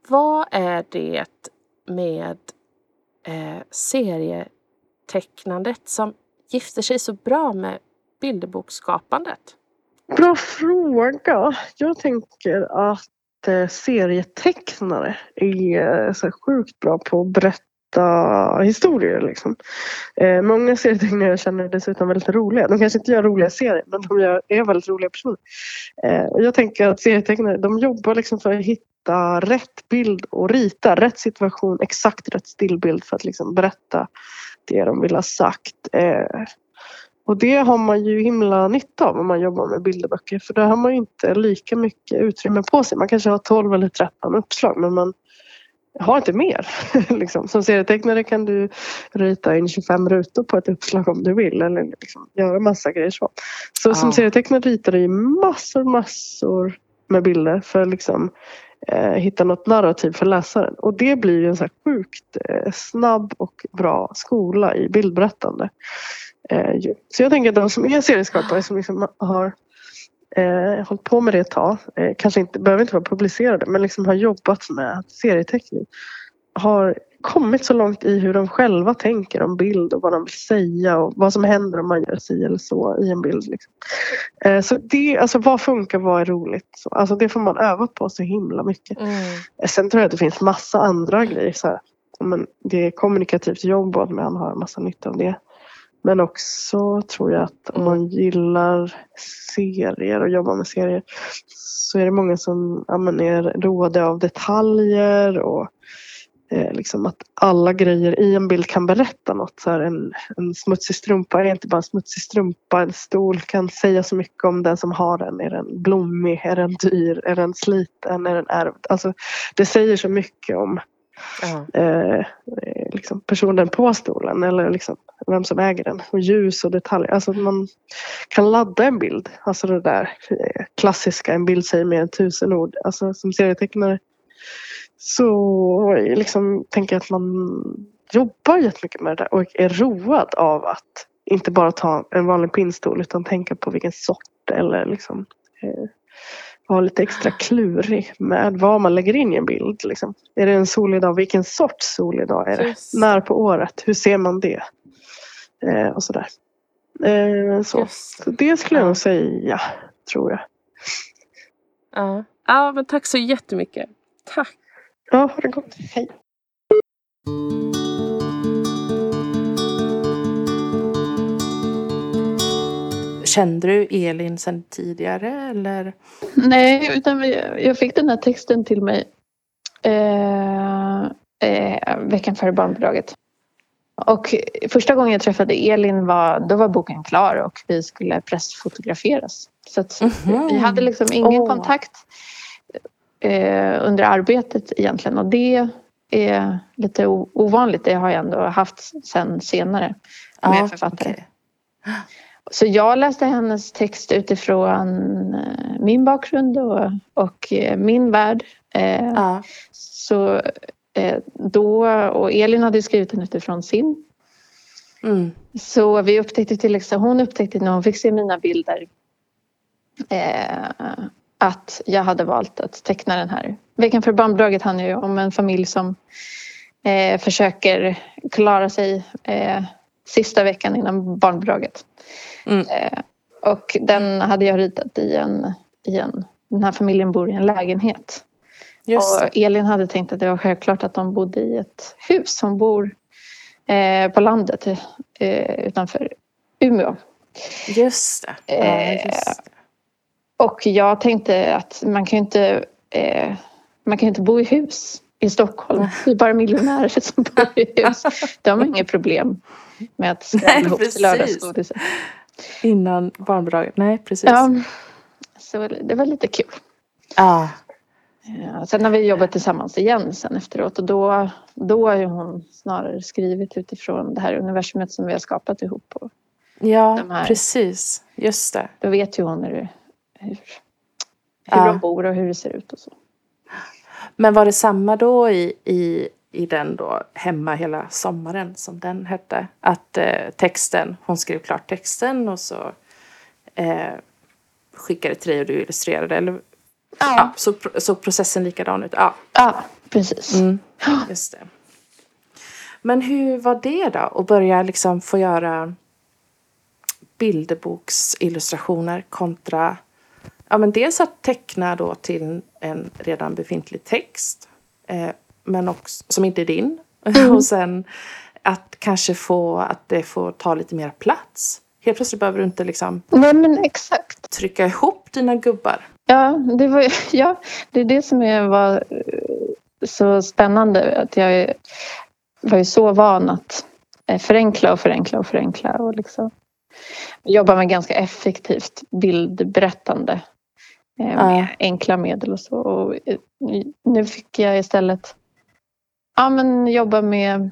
[0.08, 1.24] Vad är det
[1.86, 2.38] med
[3.26, 6.14] eh, serietecknandet som
[6.50, 7.78] gifter sig så bra med
[8.20, 9.40] bilderboksskapandet?
[10.16, 11.52] Bra fråga.
[11.76, 13.08] Jag tänker att
[13.46, 17.62] eh, serietecknare är eh, så sjukt bra på att berätta
[18.64, 19.20] historier.
[19.20, 19.56] Liksom.
[20.16, 22.68] Eh, många serietecknare jag känner är dessutom väldigt roliga.
[22.68, 25.38] De kanske inte gör roliga serier men de gör, är väldigt roliga personer.
[26.02, 30.24] Eh, och jag tänker att serietecknare de jobbar liksom för att hitta hitta rätt bild
[30.30, 34.08] och rita rätt situation, exakt rätt stillbild för att liksom berätta
[34.64, 35.88] det de vill ha sagt.
[35.92, 36.44] Eh,
[37.26, 40.66] och det har man ju himla nytta av om man jobbar med bilderböcker för där
[40.66, 42.98] har man ju inte lika mycket utrymme på sig.
[42.98, 45.12] Man kanske har 12 eller 13 uppslag men man
[46.00, 46.66] har inte mer.
[47.18, 47.48] liksom.
[47.48, 48.68] Som serietecknare kan du
[49.12, 53.10] rita in 25 rutor på ett uppslag om du vill eller liksom göra massa grejer
[53.10, 53.28] så.
[53.82, 53.94] Så ah.
[53.94, 58.30] som serietecknare ritar du massor, massor med bilder för att liksom,
[58.88, 60.74] eh, hitta något narrativ för läsaren.
[60.74, 65.70] Och det blir ju en så här sjukt eh, snabb och bra skola i bildberättande.
[66.50, 69.52] Eh, så jag tänker att de som är serieskapare som liksom har
[70.36, 73.82] eh, hållit på med det ett tag, eh, kanske inte, behöver inte vara publicerade, men
[73.82, 75.86] liksom har jobbat med serieteckning.
[76.52, 80.32] Har kommit så långt i hur de själva tänker om bild och vad de vill
[80.32, 83.46] säga och vad som händer om man gör si eller så i en bild.
[83.46, 83.72] Liksom.
[84.44, 86.68] Eh, så det, alltså vad funkar, vad är roligt?
[86.76, 89.00] Så, alltså det får man öva på så himla mycket.
[89.00, 89.12] Mm.
[89.62, 91.52] Eh, sen tror jag att det finns massa andra grejer.
[91.52, 91.80] Så här,
[92.20, 95.34] men det är kommunikativt jobb och att man har massa nytta av det.
[96.02, 98.94] Men också tror jag att om man gillar
[99.54, 101.02] serier och jobbar med serier
[101.46, 105.68] så är det många som ja, men är roade av detaljer och
[106.50, 109.60] eh, liksom att alla grejer i en bild kan berätta något.
[109.60, 112.82] Så här, en, en smutsig strumpa är inte bara en smutsig strumpa.
[112.82, 115.40] En stol kan säga så mycket om den som har den.
[115.40, 116.40] Är den blommig?
[116.44, 117.22] Är den dyr?
[117.24, 118.26] Är den sliten?
[118.26, 118.86] Är den ärvd?
[118.88, 119.12] Alltså,
[119.56, 120.80] det säger så mycket om
[121.74, 122.26] eh,
[122.92, 126.02] liksom personen på stolen eller liksom vem som äger den.
[126.10, 127.10] Och ljus och detaljer.
[127.10, 127.68] Alltså man
[128.28, 129.28] kan ladda en bild.
[129.40, 130.10] Alltså det där
[130.74, 132.74] klassiska, en bild säger mer än tusen ord.
[132.84, 133.98] Alltså som serietecknare
[134.96, 137.60] så liksom tänker jag att man
[138.12, 142.52] jobbar jättemycket med det där och är road av att inte bara ta en vanlig
[142.52, 145.26] pinnstol utan tänka på vilken sort eller liksom
[145.62, 145.84] eh,
[146.68, 149.84] vara lite extra klurig med vad man lägger in i en bild.
[149.84, 150.14] Liksom.
[150.34, 151.14] Är det en solig dag?
[151.14, 152.68] Vilken sorts solig dag är det?
[152.68, 152.94] Just.
[152.94, 153.82] När på året?
[153.86, 154.62] Hur ser man det?
[155.66, 156.26] Eh, och sådär.
[157.04, 157.86] Eh, så.
[157.90, 158.30] så.
[158.30, 159.60] det skulle jag nog säga,
[160.12, 160.40] tror jag.
[161.94, 162.24] Ja.
[162.46, 163.88] ja, men tack så jättemycket.
[164.24, 164.56] Tack.
[165.10, 165.74] Ja, ha det gott.
[165.94, 166.08] Hej.
[173.38, 175.94] Kände du Elin sedan tidigare eller?
[176.34, 179.04] Nej, utan jag fick den här texten till mig
[179.82, 181.02] eh,
[181.42, 183.14] eh, veckan före barnbidraget.
[184.06, 184.34] Och
[184.68, 189.48] första gången jag träffade Elin var, då var boken klar och vi skulle pressfotograferas.
[189.68, 190.48] Så mm -hmm.
[190.50, 191.48] vi hade liksom ingen oh.
[191.48, 191.92] kontakt
[193.20, 195.68] eh, under arbetet egentligen och det
[196.10, 197.84] är lite ovanligt.
[197.84, 199.94] Det har jag ändå haft sen senare
[200.42, 201.12] med ah, författare.
[201.12, 201.24] Okay.
[202.50, 204.88] Så jag läste hennes text utifrån
[205.34, 208.44] eh, min bakgrund och, och eh, min värld.
[209.14, 209.42] Ja.
[209.72, 210.42] Så
[211.34, 214.04] då, och Elin hade skrivit den utifrån sin.
[215.02, 215.30] Mm.
[215.60, 218.86] Så vi upptäckte till exempel, hon upptäckte när hon fick se mina bilder
[220.08, 220.92] eh,
[221.38, 223.56] att jag hade valt att teckna den här.
[223.76, 225.96] Veckan för barnbidraget handlar ju om en familj som
[226.82, 227.98] eh, försöker
[228.30, 229.62] klara sig eh,
[230.08, 231.84] sista veckan innan barnbidraget.
[232.46, 232.66] Mm.
[232.70, 232.98] Eh,
[233.42, 235.52] och den hade jag ritat i en,
[235.86, 236.24] i en...
[236.50, 238.24] Den här familjen bor i en lägenhet.
[238.84, 239.22] Just.
[239.22, 242.42] Och Elin hade tänkt att det var självklart att de bodde i ett hus.
[242.42, 242.94] Hon bor
[243.66, 244.66] eh, på landet
[245.18, 246.12] eh, utanför
[246.60, 246.96] Umeå.
[247.68, 248.54] Just det.
[248.54, 249.50] Ja, eh, just det.
[250.36, 253.34] Och jag tänkte att man kan ju inte, eh,
[253.84, 255.86] man kan inte bo i hus i Stockholm.
[256.04, 258.02] Det är bara miljonärer som bor i hus.
[258.42, 259.40] De har inget problem
[259.96, 261.76] med att skrämma ihop till lördagsgodiset.
[262.62, 264.30] Innan barnbidraget, nej precis.
[264.30, 264.50] Ja,
[265.38, 266.52] så det var lite kul.
[267.16, 267.48] Ja.
[268.42, 272.44] Ja, sen har vi jobbat tillsammans igen sen efteråt och då, då har ju hon
[272.52, 275.92] snarare skrivit utifrån det här universumet som vi har skapat ihop.
[275.94, 276.10] Och
[276.60, 278.02] ja, precis.
[278.16, 278.68] Just det.
[278.78, 279.68] Då vet ju hon hur,
[280.14, 280.38] hur, hur
[281.44, 281.66] ja.
[281.66, 282.92] de bor och hur det ser ut och så.
[284.16, 289.06] Men var det samma då i, i, i den då Hemma hela sommaren som den
[289.06, 289.48] hette?
[289.60, 292.72] Att eh, texten, hon skrev klart texten och så
[293.54, 293.94] eh,
[294.74, 296.16] skickade till dig och du illustrerade?
[296.16, 296.40] Eller
[297.00, 297.16] Ja.
[297.16, 298.92] ja så, så processen likadan ut?
[298.96, 300.34] Ja, ja precis.
[300.34, 300.58] Mm,
[301.08, 301.38] just det.
[302.82, 303.98] Men hur var det då?
[303.98, 305.74] Att börja liksom få göra
[307.18, 309.76] bilderboksillustrationer kontra
[310.48, 314.48] ja, men dels att teckna då till en redan befintlig text
[314.86, 315.10] eh,
[315.48, 316.78] men också, som inte är din.
[317.06, 317.30] Mm.
[317.36, 317.84] och sen
[318.42, 321.60] att kanske få att det får ta lite mer plats.
[321.80, 324.30] Helt plötsligt behöver du inte liksom Nej, men exakt.
[324.30, 328.18] trycka ihop dina gubbar Ja, det, var, ja, det är det som
[328.50, 328.84] var
[329.86, 331.02] så spännande.
[331.02, 331.52] Att jag
[332.40, 333.66] var ju så van att
[334.20, 336.30] förenkla och förenkla och förenkla och liksom
[337.24, 340.20] jobba med ganska effektivt bildberättande
[340.96, 341.46] med ja.
[341.58, 342.56] enkla medel och så.
[342.56, 342.94] Och
[343.84, 345.14] nu fick jag istället
[346.18, 347.50] ja, men jobba med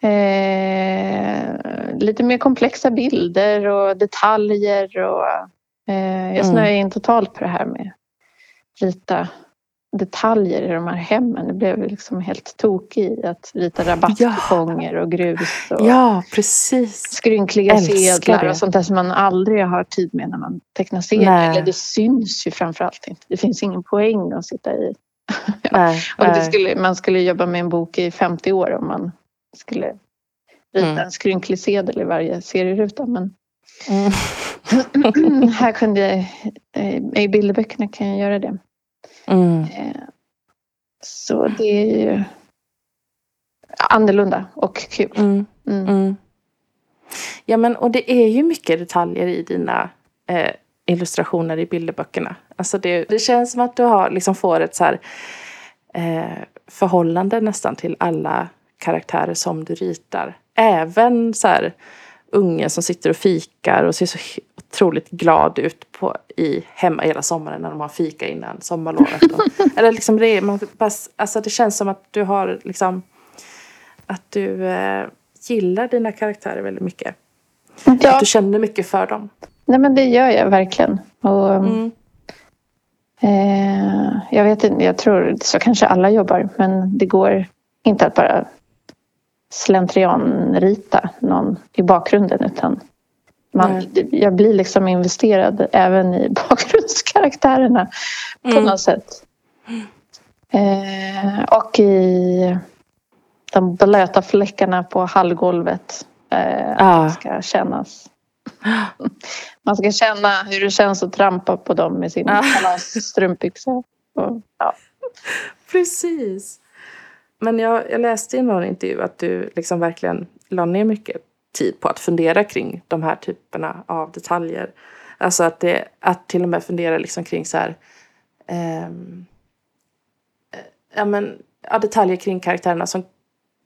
[0.00, 1.60] eh,
[1.98, 4.98] lite mer komplexa bilder och detaljer.
[4.98, 5.26] Och,
[5.94, 6.80] eh, jag snöade mm.
[6.80, 7.92] in totalt på det här med
[8.80, 9.28] rita
[9.96, 11.46] detaljer i de här hemmen.
[11.46, 15.02] Det blev liksom helt tokig i att rita rabattkuponger ja.
[15.02, 17.02] och grus och ja, precis.
[17.10, 21.50] skrynkliga sedlar och sånt där som man aldrig har tid med när man tecknar serier.
[21.50, 23.26] Eller det syns ju framförallt inte.
[23.28, 24.94] Det finns ingen poäng att sitta i.
[25.72, 29.12] nej, och det skulle, man skulle jobba med en bok i 50 år om man
[29.56, 29.94] skulle
[30.74, 30.98] rita mm.
[30.98, 33.06] en skrynklig sedel i varje serieruta.
[33.06, 33.34] Men
[33.88, 34.12] mm.
[35.52, 36.18] här kunde jag,
[36.72, 38.58] eh, i bilderböckerna kan jag göra det.
[39.26, 39.62] Mm.
[39.62, 40.02] Eh,
[41.02, 42.22] så det är ju
[43.78, 45.12] annorlunda och kul.
[45.16, 45.46] Mm.
[45.66, 45.88] Mm.
[45.88, 46.16] mm.
[47.44, 49.90] Ja men och det är ju mycket detaljer i dina
[50.26, 50.50] eh,
[50.90, 52.36] illustrationer i bilderböckerna.
[52.56, 55.00] Alltså det, det känns som att du har, liksom får ett så här,
[55.94, 58.48] eh, förhållande nästan till alla
[58.78, 60.38] karaktärer som du ritar.
[60.54, 61.74] Även så här
[62.32, 64.18] ungen som sitter och fikar och ser så
[64.56, 69.22] otroligt glad ut på, i, hemma hela sommaren när de har fika innan sommarlovet.
[69.22, 69.40] Och,
[69.76, 70.58] eller liksom det, man,
[71.16, 73.02] alltså det känns som att du har liksom
[74.06, 75.06] att du eh,
[75.48, 77.14] gillar dina karaktärer väldigt mycket.
[77.84, 78.14] Ja.
[78.14, 79.28] Att du känner mycket för dem.
[79.70, 81.00] Nej men det gör jag verkligen.
[81.20, 81.90] Och, mm.
[83.20, 87.46] eh, jag vet inte, jag tror så kanske alla jobbar men det går
[87.82, 88.44] inte att bara
[89.52, 92.80] slentrianrita någon i bakgrunden utan
[93.52, 97.88] man, jag blir liksom investerad även i bakgrundskaraktärerna
[98.42, 98.64] på mm.
[98.64, 99.24] något sätt.
[100.52, 102.58] Eh, och i
[103.52, 106.06] de blöta fläckarna på hallgolvet.
[106.30, 107.10] Eh, ah.
[107.10, 108.10] ska kännas.
[109.62, 112.28] Man ska känna hur det känns att trampa på dem med sin
[113.02, 113.82] strumpbyxa.
[114.58, 114.74] Ja.
[115.72, 116.60] Precis.
[117.38, 121.16] Men jag, jag läste i någon intervju att du liksom verkligen la ner mycket
[121.52, 124.72] tid på att fundera kring de här typerna av detaljer.
[125.18, 127.76] Alltså att, det, att till och med fundera liksom kring så här,
[128.86, 129.26] um,
[130.94, 133.04] ja, men, ja, detaljer kring karaktärerna som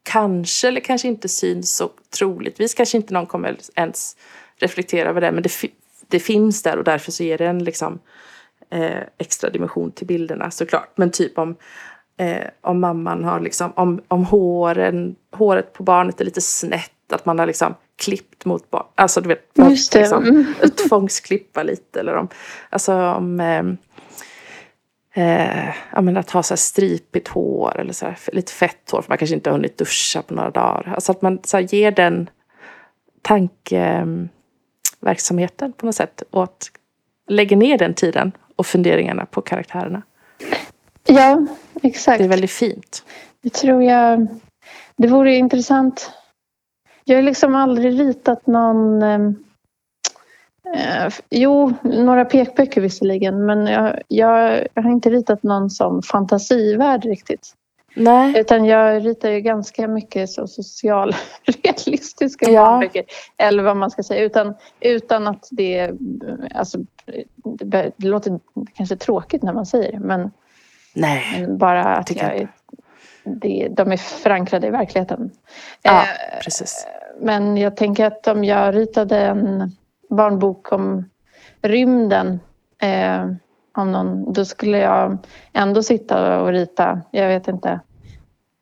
[0.03, 4.17] kanske eller kanske inte syns så troligtvis kanske inte någon kommer ens
[4.57, 5.51] reflektera över det men det,
[6.09, 7.99] det finns där och därför så ger det en liksom,
[8.71, 10.93] eh, extra dimension till bilderna såklart.
[10.97, 11.57] Men typ om
[12.17, 17.27] eh, om mamman har liksom, om, om håren, håret på barnet är lite snett, att
[17.27, 18.93] man har liksom klippt mot barnet.
[18.95, 19.99] Alltså du vet, Just det.
[19.99, 20.45] Liksom, mm.
[20.89, 22.29] tvångsklippa lite eller om,
[22.71, 23.63] alltså om eh,
[25.17, 29.03] Eh, ja, men att ha så här stripigt hår eller så här, lite fett hår
[29.03, 30.93] för man kanske inte har hunnit duscha på några dagar.
[30.95, 32.31] Alltså att man så här, ger den
[35.05, 36.71] tankeverksamheten på något sätt och att
[37.29, 40.03] lägga ner den tiden och funderingarna på karaktärerna.
[41.07, 41.47] Ja,
[41.83, 42.19] exakt.
[42.19, 43.05] Det är väldigt fint.
[43.43, 44.27] Det tror jag.
[44.97, 46.11] Det vore intressant.
[47.05, 49.45] Jag har liksom aldrig ritat någon ehm,
[50.75, 57.05] eh, jo, några pekböcker visserligen men jag, jag, jag, har inte ritat någon sån fantasivärld
[57.05, 57.55] riktigt.
[57.95, 58.41] Nej.
[58.41, 62.65] Utan jag ritar ju ganska mycket så socialrealistiska ja.
[62.65, 63.05] barnböcker.
[63.37, 64.25] Eller vad man ska säga.
[64.25, 65.91] Utan, utan att det...
[66.55, 66.79] Alltså,
[67.45, 68.41] det, det låter
[68.75, 70.31] kanske tråkigt när man säger det men
[70.95, 71.41] Nej.
[71.41, 72.49] Men bara att jag,
[73.25, 75.31] det, de är förankrade i verkligheten.
[75.83, 76.87] Ja, eh, precis.
[77.21, 79.73] Men jag tänker att om jag ritade en
[80.11, 81.11] barnbok om
[81.63, 82.41] rymden
[82.79, 83.27] eh,
[83.75, 85.19] om någon, då skulle jag
[85.53, 87.81] ändå sitta och rita, jag vet inte,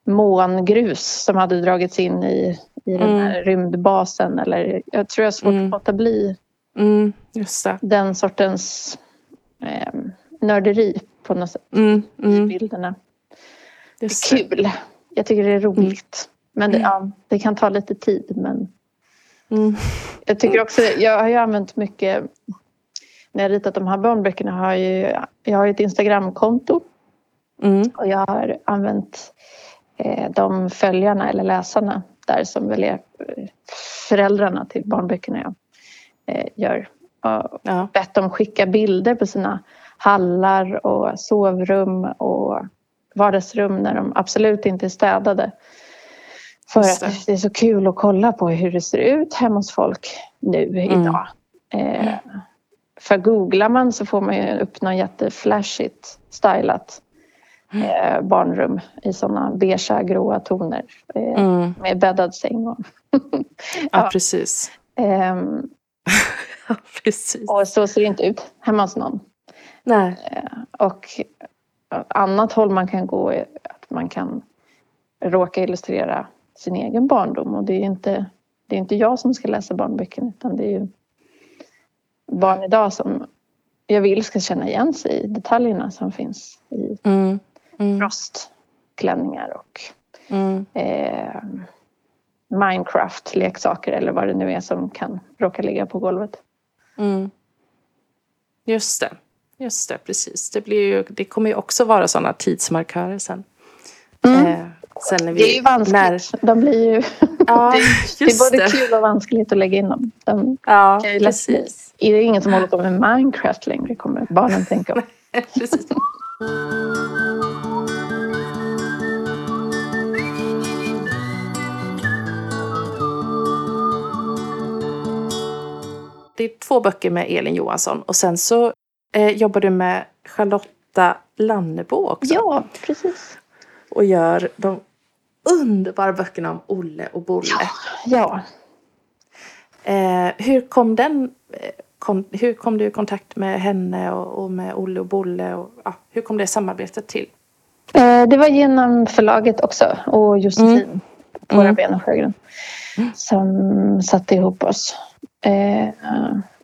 [0.05, 3.45] mångrus som hade dragits in i, i den här mm.
[3.45, 4.39] rymdbasen.
[4.39, 5.65] Eller, jag tror jag har svårt mm.
[5.65, 6.37] att låta bli
[6.77, 7.13] mm,
[7.81, 8.99] den sortens
[9.63, 9.93] eh,
[10.41, 12.51] nörderi på något sätt mm, mm.
[12.51, 12.95] i bilderna.
[14.01, 14.69] det är kul.
[15.15, 16.29] Jag tycker det är roligt.
[16.53, 16.91] Men det, mm.
[16.91, 18.33] ja, det kan ta lite tid.
[18.37, 18.69] Men
[19.49, 19.77] mm.
[20.27, 22.25] jag tycker också, jag har ju använt mycket
[23.33, 26.81] när jag ritat de här barnböckerna har jag ju, jag har ett Instagramkonto.
[27.63, 27.83] Mm.
[27.97, 29.33] Och jag har använt
[29.97, 33.01] eh, de följarna eller läsarna där som väl är
[34.09, 35.55] föräldrarna till barnböckerna jag
[36.37, 36.89] eh, gör.
[37.25, 37.89] Och ja.
[37.93, 39.63] bett dem skicka bilder på sina
[39.97, 42.61] hallar och sovrum och
[43.15, 45.53] vardagsrum när de absolut inte är städade.
[46.69, 49.73] För att det är så kul att kolla på hur det ser ut hemma hos
[49.73, 50.07] folk
[50.41, 51.03] nu mm.
[51.03, 51.29] idag.
[51.75, 52.15] Eh,
[53.03, 57.03] för googlar man så får man ju upp något jätteflashigt stylat
[57.73, 60.85] eh, barnrum i sådana beiga gråa toner
[61.15, 61.75] eh, Mm.
[61.81, 62.67] med bäddad säng.
[62.67, 62.79] Och,
[63.11, 63.19] Ja,
[63.93, 64.09] Ja.
[64.13, 64.71] precis.
[66.69, 67.51] Ja, precis.
[67.51, 69.21] och så ser det inte ut hemma hos någon.
[69.85, 70.17] Nej.
[70.79, 71.07] Och
[72.09, 74.43] annat håll man kan gå är att man kan
[75.25, 78.27] råka illustrera sin egen barndom och det är inte,
[78.67, 80.89] det är inte jag som ska läsa barnböckerna utan det är ju
[82.33, 83.27] barn idag som
[83.87, 87.39] jag vill ska känna igen sig i detaljerna som finns i Mm.
[87.79, 87.99] Mm.
[88.01, 89.81] frostklänningar och
[90.29, 90.67] Mm.
[90.75, 91.43] eh,
[92.49, 96.37] Minecraft-leksaker eller vad det nu är som kan råka ligga på golvet.
[96.99, 97.31] Mm.
[98.65, 99.11] Just det.
[99.57, 100.51] Just det, precis.
[100.51, 103.45] Det, blir ju, det kommer ju också vara sådana tidsmarkörer sen.
[104.23, 104.47] Mm.
[104.47, 104.67] Eh,
[105.09, 106.43] sen när vi, Det är ju vanskligt.
[106.43, 107.03] De blir ju,
[107.47, 107.75] Ja,
[108.19, 108.71] det är både det.
[108.73, 110.11] kul och vanskligt att lägga in dem.
[110.25, 111.95] De, Ja, ju lätt precis.
[111.99, 115.03] är det ingen som håller på med Minecraft längre kommer barnen tänka.
[115.55, 115.87] precis.
[126.37, 128.73] Det är två böcker med Elin Johansson och sen så
[129.15, 132.35] eh, jobbar du med Charlotta Lannebo också.
[132.35, 133.39] Ja, precis.
[133.91, 134.81] Och gör de
[135.51, 137.49] underbara böckerna om Olle och Bolle.
[138.07, 138.41] Ja,
[139.85, 144.51] Eh, hur kom den eh, kom, hur kom du i kontakt med henne och, och
[144.51, 145.55] med Olle och Bolle?
[145.55, 147.27] Och, ja, hur kom det samarbetet till?
[147.95, 151.01] Eh, Det var genom förlaget också och Josefin
[151.47, 151.67] på Mm.
[151.67, 152.35] Rabén och Sjögren
[153.15, 154.97] som satte ihop oss.
[155.45, 155.89] Eh,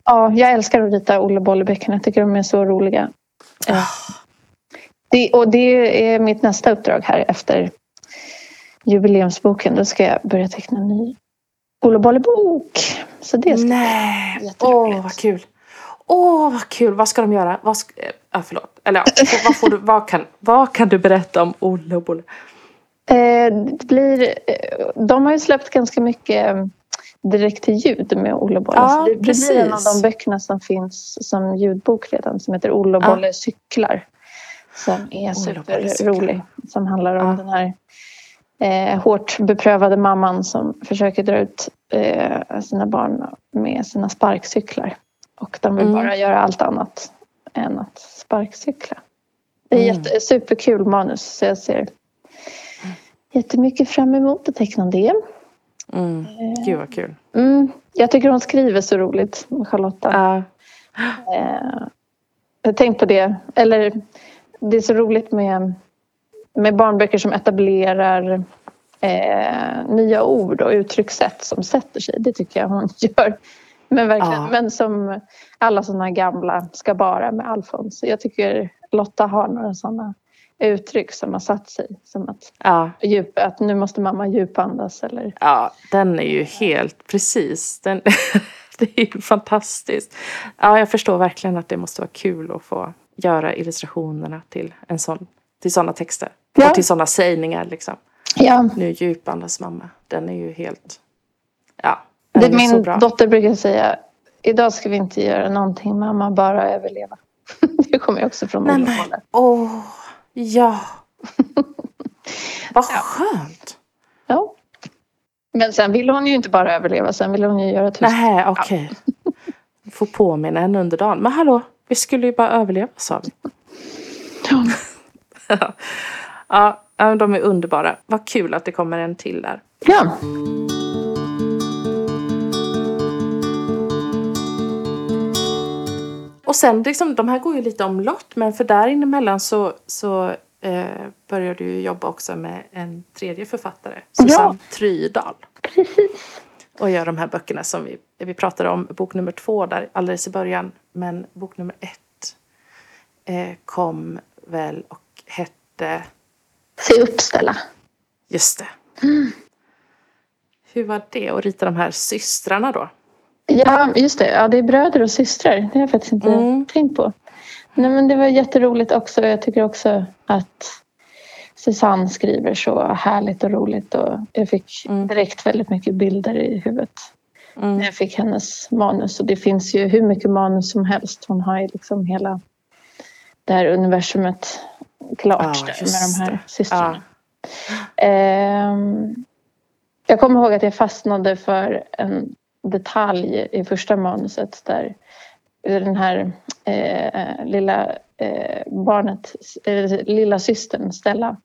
[0.05, 1.95] Ja, jag älskar att rita Olle Bolle-böckerna.
[1.95, 3.09] Jag tycker de är så roliga.
[3.67, 3.83] Eh,
[5.11, 7.71] Det, och det är mitt nästa uppdrag här efter
[8.85, 9.75] jubileumsboken.
[9.75, 11.15] Då ska jag börja teckna en ny
[11.85, 12.79] Olle Bolle-bok.
[13.21, 14.53] Så det ska Nej!
[14.59, 15.45] Åh, vad kul!
[16.05, 16.93] Åh, vad kul!
[16.93, 17.59] Vad ska de göra?
[17.61, 18.79] Vad ska, eh, ja, förlåt.
[18.83, 22.23] Eller ja, vad, får du, vad, kan, vad kan du berätta om Olle och Bolle?
[23.09, 26.65] Eh, det blir, eh, de har ju släppt ganska mycket eh,
[27.21, 28.77] direkt till ljud med Olle och Bolle.
[28.79, 30.01] Ja, det, det blir en av precis.
[30.01, 33.33] de böckerna som finns som ljudbok redan som heter Olle och Ja.
[33.33, 34.07] Cyklar.
[34.75, 36.41] Som är superrolig.
[36.69, 37.33] Som handlar om Ja.
[37.33, 37.73] den här
[38.59, 44.95] eh, hårt beprövade mamman som försöker dra ut eh, sina barn med sina sparkcyklar.
[45.39, 45.95] Och de vill Mm.
[45.95, 47.11] bara göra allt annat
[47.53, 48.97] än att sparkcykla.
[49.69, 49.95] Det är Mm.
[50.03, 51.87] jätte, superkul manus så jag ser
[53.31, 55.13] jättemycket fram emot att teckna det.
[55.93, 56.25] Mm.
[56.65, 57.15] Gud vad kul.
[57.35, 60.09] Mm, jag tycker hon skriver så roligt, Charlotta.
[60.13, 60.35] Ja.
[61.35, 61.87] Eh,
[62.61, 63.35] jag har tänkt på det.
[63.55, 64.01] Eller
[64.59, 65.73] det är så roligt med,
[66.55, 68.43] med barnböcker som etablerar
[69.01, 72.15] eh, nya ord och uttryckssätt som sätter sig.
[72.19, 73.37] Det tycker jag hon gör.
[73.89, 74.47] Men, verkligen, Ja.
[74.51, 75.19] men som
[75.57, 78.03] alla sådana gamla ska bara med Alfons.
[78.03, 80.13] Jag tycker Lotta har några sådana
[80.59, 81.87] uttryck som har satt sig.
[82.03, 82.91] Som att, Ja.
[83.01, 87.79] djup, att nu måste mamma djupandas eller ja, den är ju helt precis.
[87.79, 88.01] Den,
[88.79, 90.15] det är ju fantastiskt.
[90.57, 94.99] Ja, jag förstår verkligen att det måste vara kul att få göra illustrationerna till, en
[94.99, 95.27] sån,
[95.59, 96.29] till sådana texter.
[96.53, 96.69] Ja.
[96.69, 97.95] Och till sådana sägningar liksom.
[98.35, 99.89] Ja, Nu djupandas mamma.
[100.07, 100.99] Den är ju helt...
[101.83, 102.97] Ja, det min bra.
[102.97, 103.99] dotter brukar säga.
[104.41, 107.17] Idag ska vi inte göra någonting mamma, bara överleva.
[107.91, 109.21] det kommer ju också från Nej, Bolle.
[109.31, 109.81] Åh,
[110.33, 110.79] ja.
[112.73, 113.77] Vad skönt.
[114.27, 114.55] Ja.
[115.53, 118.11] Men sen vill hon ju inte bara överleva, sen vill hon ju göra tusen.
[118.11, 118.91] Nej, okej.
[119.91, 121.19] Får påminna henne under dagen.
[121.19, 123.31] Men hallå, vi skulle ju bara överleva sa vi.
[124.49, 124.65] Ja.
[126.51, 127.95] Ja, ja, de är underbara.
[128.05, 129.61] Vad kul att det kommer en till där.
[129.85, 130.17] Ja.
[136.45, 140.31] Och sen, liksom, de här går ju lite omlott, men för där emellan så, så
[140.61, 140.85] eh,
[141.27, 145.35] börjar du jobba också med en tredje författare, Susanne Trydahl.
[145.61, 146.41] precis.
[146.79, 150.27] Och gör de här böckerna som vi, vi pratade om, bok nummer två där alldeles
[150.27, 150.71] i början.
[150.93, 152.35] Men bok nummer ett
[153.25, 156.03] eh, kom väl och hette,
[156.79, 157.57] Se upp Stella.
[158.27, 158.67] just det.
[160.73, 162.89] Hur var det att rita de här systrarna då?
[163.45, 164.31] Ja, just det.
[164.31, 165.55] Ja, det är bröder och systrar.
[165.57, 166.65] Det har jag faktiskt inte Mm.
[166.65, 167.13] tänkt på.
[167.73, 169.21] Nej, men det var jätteroligt också.
[169.27, 170.65] Jag tycker också att
[171.55, 173.95] Susanne skriver så härligt och roligt.
[173.95, 175.07] Och jag fick Mm.
[175.07, 176.99] direkt väldigt mycket bilder i huvudet
[177.57, 177.77] Mm.
[177.77, 179.19] när jag fick hennes manus.
[179.19, 181.25] Och det finns ju hur mycket manus som helst.
[181.27, 182.39] Hon har ju liksom hela
[183.45, 184.59] det här universumet
[185.17, 187.03] klart just med de här systrarna.
[187.97, 189.15] Ehm,
[190.07, 194.95] jag kommer ihåg att jag fastnade för en detalj i första manuset där
[195.61, 196.31] den här
[196.63, 199.35] eh, lilla eh, barnet,
[199.65, 201.37] eh, lilla systern Stella.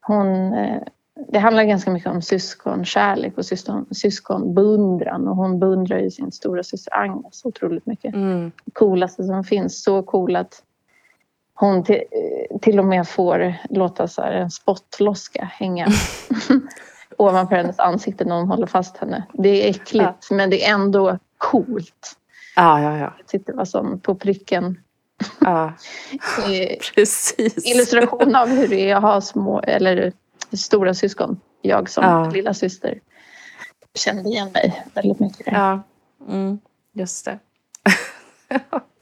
[0.00, 0.82] Hon, eh,
[1.28, 6.62] det handlar ganska mycket om syskonkärlek och syskon, syskonbeundran och hon beundrar ju sin stora
[6.62, 8.14] syster Agnes otroligt mycket.
[8.14, 8.52] Mm.
[8.72, 10.62] Coolaste som finns, så cool att
[11.54, 12.02] hon till,
[12.62, 15.88] till och med får låta så här, en spottloska hänga
[17.18, 19.24] ovanför hennes ansikte när hon håller fast henne.
[19.32, 22.16] Det är äckligt men det är ändå coolt.
[22.56, 23.14] Ja, ja, ja.
[23.18, 24.80] Jag tyckte det var som på pricken
[25.40, 25.72] ja.
[26.94, 27.66] Precis.
[27.66, 30.12] illustration av hur det är att ha små eller
[30.52, 31.40] stora syskon.
[31.62, 32.30] Jag som Ja.
[32.30, 33.00] lilla syster
[33.94, 35.46] kände igen mig väldigt mycket.
[35.46, 35.82] Ja,
[36.28, 36.58] mm,
[36.92, 37.38] just det.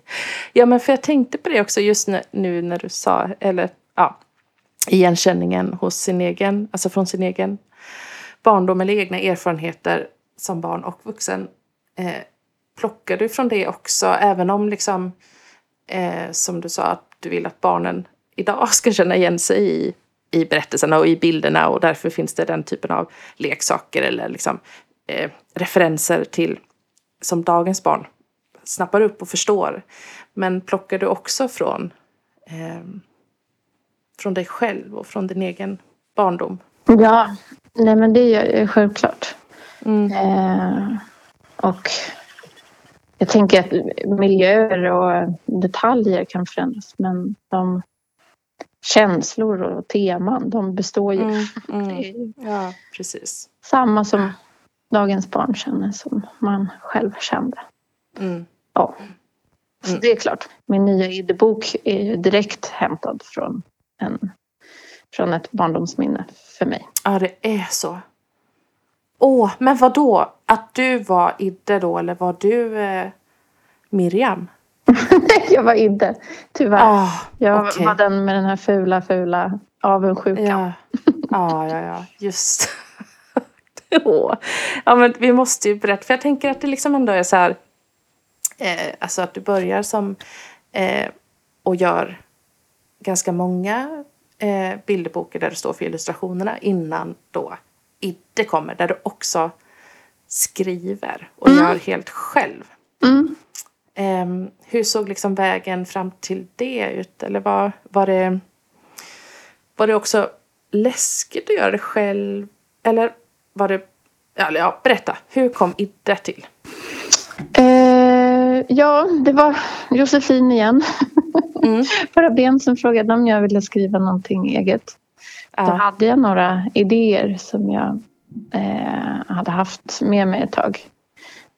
[0.52, 4.18] ja, men för jag tänkte på det också just nu, när du sa, eller ja,
[4.88, 7.58] igenkänningen hos sin egen, alltså från sin egen
[8.42, 11.48] barndom eller egna erfarenheter som barn och vuxen.
[11.98, 12.22] Eh,
[12.78, 15.12] plockar du från det också, även om liksom,
[15.86, 19.94] eh, som du sa, att du vill att barnen idag ska känna igen sig i,
[20.30, 24.60] i berättelserna och i bilderna och därför finns det den typen av leksaker eller liksom,
[25.06, 26.58] eh, referenser till
[27.20, 28.06] som dagens barn
[28.64, 29.82] snappar upp och förstår.
[30.34, 31.92] Men plockar du också från,
[32.46, 32.84] eh,
[34.18, 35.78] från dig själv och från din egen
[36.16, 36.58] barndom?
[36.86, 37.36] Ja,
[37.74, 39.34] nej men det gör jag självklart.
[39.84, 40.12] Mm.
[40.12, 40.96] Eh,
[41.56, 41.88] och
[43.18, 47.82] jag tänker att miljöer och detaljer kan förändras men de
[48.84, 51.20] känslor och teman de består ju.
[51.20, 52.34] Mm, mm.
[52.36, 53.48] Ja, precis.
[53.64, 54.32] samma som
[54.90, 57.58] dagens barn känner som man själv kände.
[58.18, 58.46] Mm.
[58.72, 58.94] Ja.
[59.86, 60.00] Mm.
[60.00, 60.48] det är klart.
[60.66, 63.62] Min nya ID-bok är ju direkt hämtad från,
[63.98, 64.30] en,
[65.14, 66.24] från ett barndomsminne
[66.58, 66.88] för mig.
[67.04, 67.98] Ja, det är så.
[69.18, 70.32] Åh, men vad då?
[70.46, 73.08] Att du var Idde då, eller var du eh,
[73.90, 74.48] Miriam?
[75.50, 76.14] jag var inte,
[76.52, 76.80] tyvärr.
[76.82, 77.08] Ah,
[77.38, 77.86] jag okej.
[77.86, 80.46] var den med den här fula, fula avundsjukan.
[80.46, 80.72] Ja,
[81.30, 82.04] ja, ja, ja.
[82.18, 82.68] just.
[84.84, 87.36] Ja, men vi måste ju berätta, för jag tänker att det liksom ändå är så
[87.36, 87.56] här,
[88.58, 90.16] eh, alltså att du börjar som
[90.72, 91.08] eh,
[91.62, 92.20] och gör
[93.00, 94.04] ganska många
[94.38, 97.56] eh, bilderböcker där det står för illustrationerna innan då
[98.00, 99.50] Idde kommer, där du också
[100.26, 101.64] skriver och Mm.
[101.64, 102.64] gör helt själv.
[103.04, 103.34] Mm.
[103.94, 107.22] Ehm, hur såg liksom vägen fram till det ut?
[107.22, 108.40] Eller var, var, det,
[109.76, 110.30] var det också
[110.70, 112.48] läskigt att göra det själv?
[112.82, 113.12] Eller
[113.52, 113.88] var det...
[114.34, 115.16] Ja, berätta.
[115.28, 116.46] Hur kom Idde till?
[117.52, 117.91] Eh,
[118.68, 119.56] ja, det var
[119.90, 120.82] Josefin igen.
[121.62, 121.84] Mm.
[122.14, 124.82] Bara ben som frågade om jag ville skriva någonting eget.
[125.56, 125.74] Då Ja.
[125.74, 128.00] hade jag några idéer som jag
[128.52, 130.78] eh, hade haft med mig ett tag.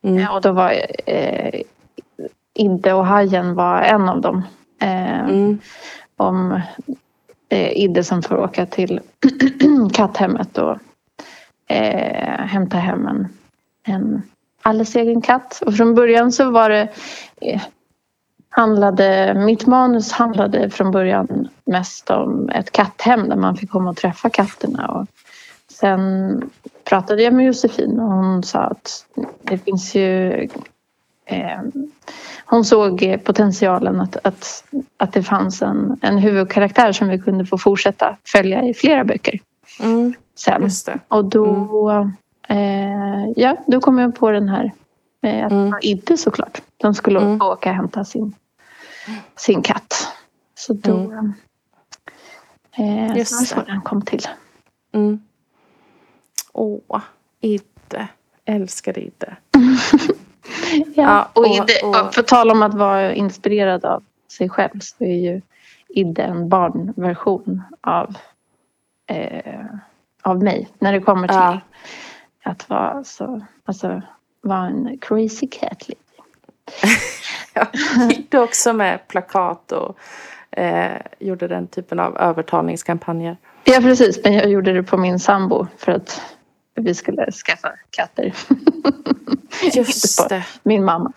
[0.04, 0.18] Mm.
[0.22, 0.74] Eh, Och då var
[1.06, 1.60] eh,
[2.54, 4.42] Idde och hajen var en av dem.
[4.80, 5.58] Eh, Mm.
[6.16, 6.60] Om
[7.48, 9.00] eh, Idde som får åka till
[9.92, 10.76] katthemmet och
[11.66, 13.28] eh, hämta hem en,
[13.86, 14.22] en
[14.64, 15.62] alldeles egen katt.
[15.66, 16.88] Och från början så var det
[17.40, 17.60] eh,
[18.48, 23.96] handlade, mitt manus handlade från början mest om ett katthem där man fick komma och
[23.96, 24.88] träffa katterna.
[24.88, 25.06] Och
[25.72, 26.50] sen
[26.84, 29.06] pratade jag med Josefin och hon sa att
[29.42, 30.32] det finns ju
[31.26, 31.60] eh,
[32.44, 34.64] hon såg potentialen att, att,
[34.96, 39.40] att det fanns en, en huvudkaraktär som vi kunde få fortsätta följa i flera böcker
[39.80, 40.14] Mm.
[40.34, 41.00] sen.
[41.08, 42.10] Och då,
[42.48, 44.64] eh, ja, då kom jag på den här
[45.22, 45.70] eh, att det Mm.
[45.70, 46.62] var Idde såklart.
[46.76, 47.42] De skulle Mm.
[47.42, 48.34] åka och hämta sin,
[49.36, 50.08] sin katt.
[50.54, 51.12] Så då...
[52.76, 54.22] Eh, Just så den kom till.
[54.92, 55.20] Mm.
[56.52, 57.00] Åh,
[57.40, 58.08] Idde.
[58.44, 59.36] Älskade Idde.
[60.74, 64.80] Ja, Ja, och, och- Idde, och- för tal om att vara inspirerad av sig själv
[64.80, 65.40] så är ju
[65.88, 68.16] Idde en barnversion av,
[69.06, 69.64] eh,
[70.22, 70.68] av mig.
[70.78, 71.60] När det kommer till Ja.
[72.44, 74.02] Att vara så, alltså,
[74.40, 75.88] vara en crazy cat.
[75.88, 76.00] lite.
[77.56, 77.66] Ja,
[78.10, 79.98] Idde också med plakat och
[80.58, 83.36] eh, gjorde den typen av övertalningskampanjer.
[83.64, 86.20] Ja precis, men jag gjorde det på min sambo för att
[86.74, 88.34] vi skulle skaffa katter.
[89.74, 90.44] Just det.
[90.62, 91.12] Min mamma.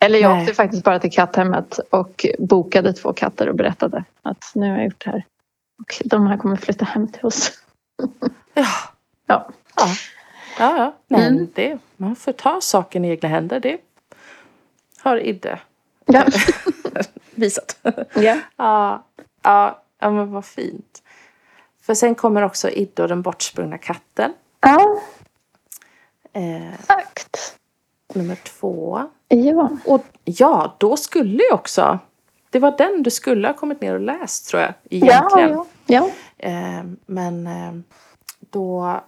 [0.00, 0.42] Eller jag Nej.
[0.42, 4.84] åkte faktiskt bara till katthemmet och bokade två katter och berättade att nu har jag
[4.84, 5.24] gjort det här.
[5.78, 7.52] Och de här kommer flytta hem till oss.
[8.54, 8.66] Ja.
[9.26, 9.48] Ja.
[9.76, 9.86] Ja,
[10.58, 10.76] ja.
[10.78, 10.92] ja.
[11.08, 11.48] Nej, Mm.
[11.54, 13.60] det, man får ta saken i egna händer.
[13.60, 13.78] Det
[15.00, 15.58] har Idde
[16.06, 16.24] Ja.
[17.34, 17.78] visat.
[18.14, 18.38] ja.
[18.56, 19.04] ja,
[19.42, 21.02] ja, ja, men vad fint.
[21.82, 24.32] För sen kommer också Idde och den bortsprungna katten.
[24.60, 25.00] ja,
[26.32, 27.56] Eh, exakt.
[28.14, 29.02] nummer två.
[29.28, 29.68] Ja.
[29.84, 31.98] Och ja, då skulle ju också...
[32.50, 35.50] Det var den du skulle ha kommit ner och läst tror jag, egentligen.
[35.50, 36.10] Ja, ja.
[36.38, 37.72] Eh, men eh,
[38.50, 39.00] då...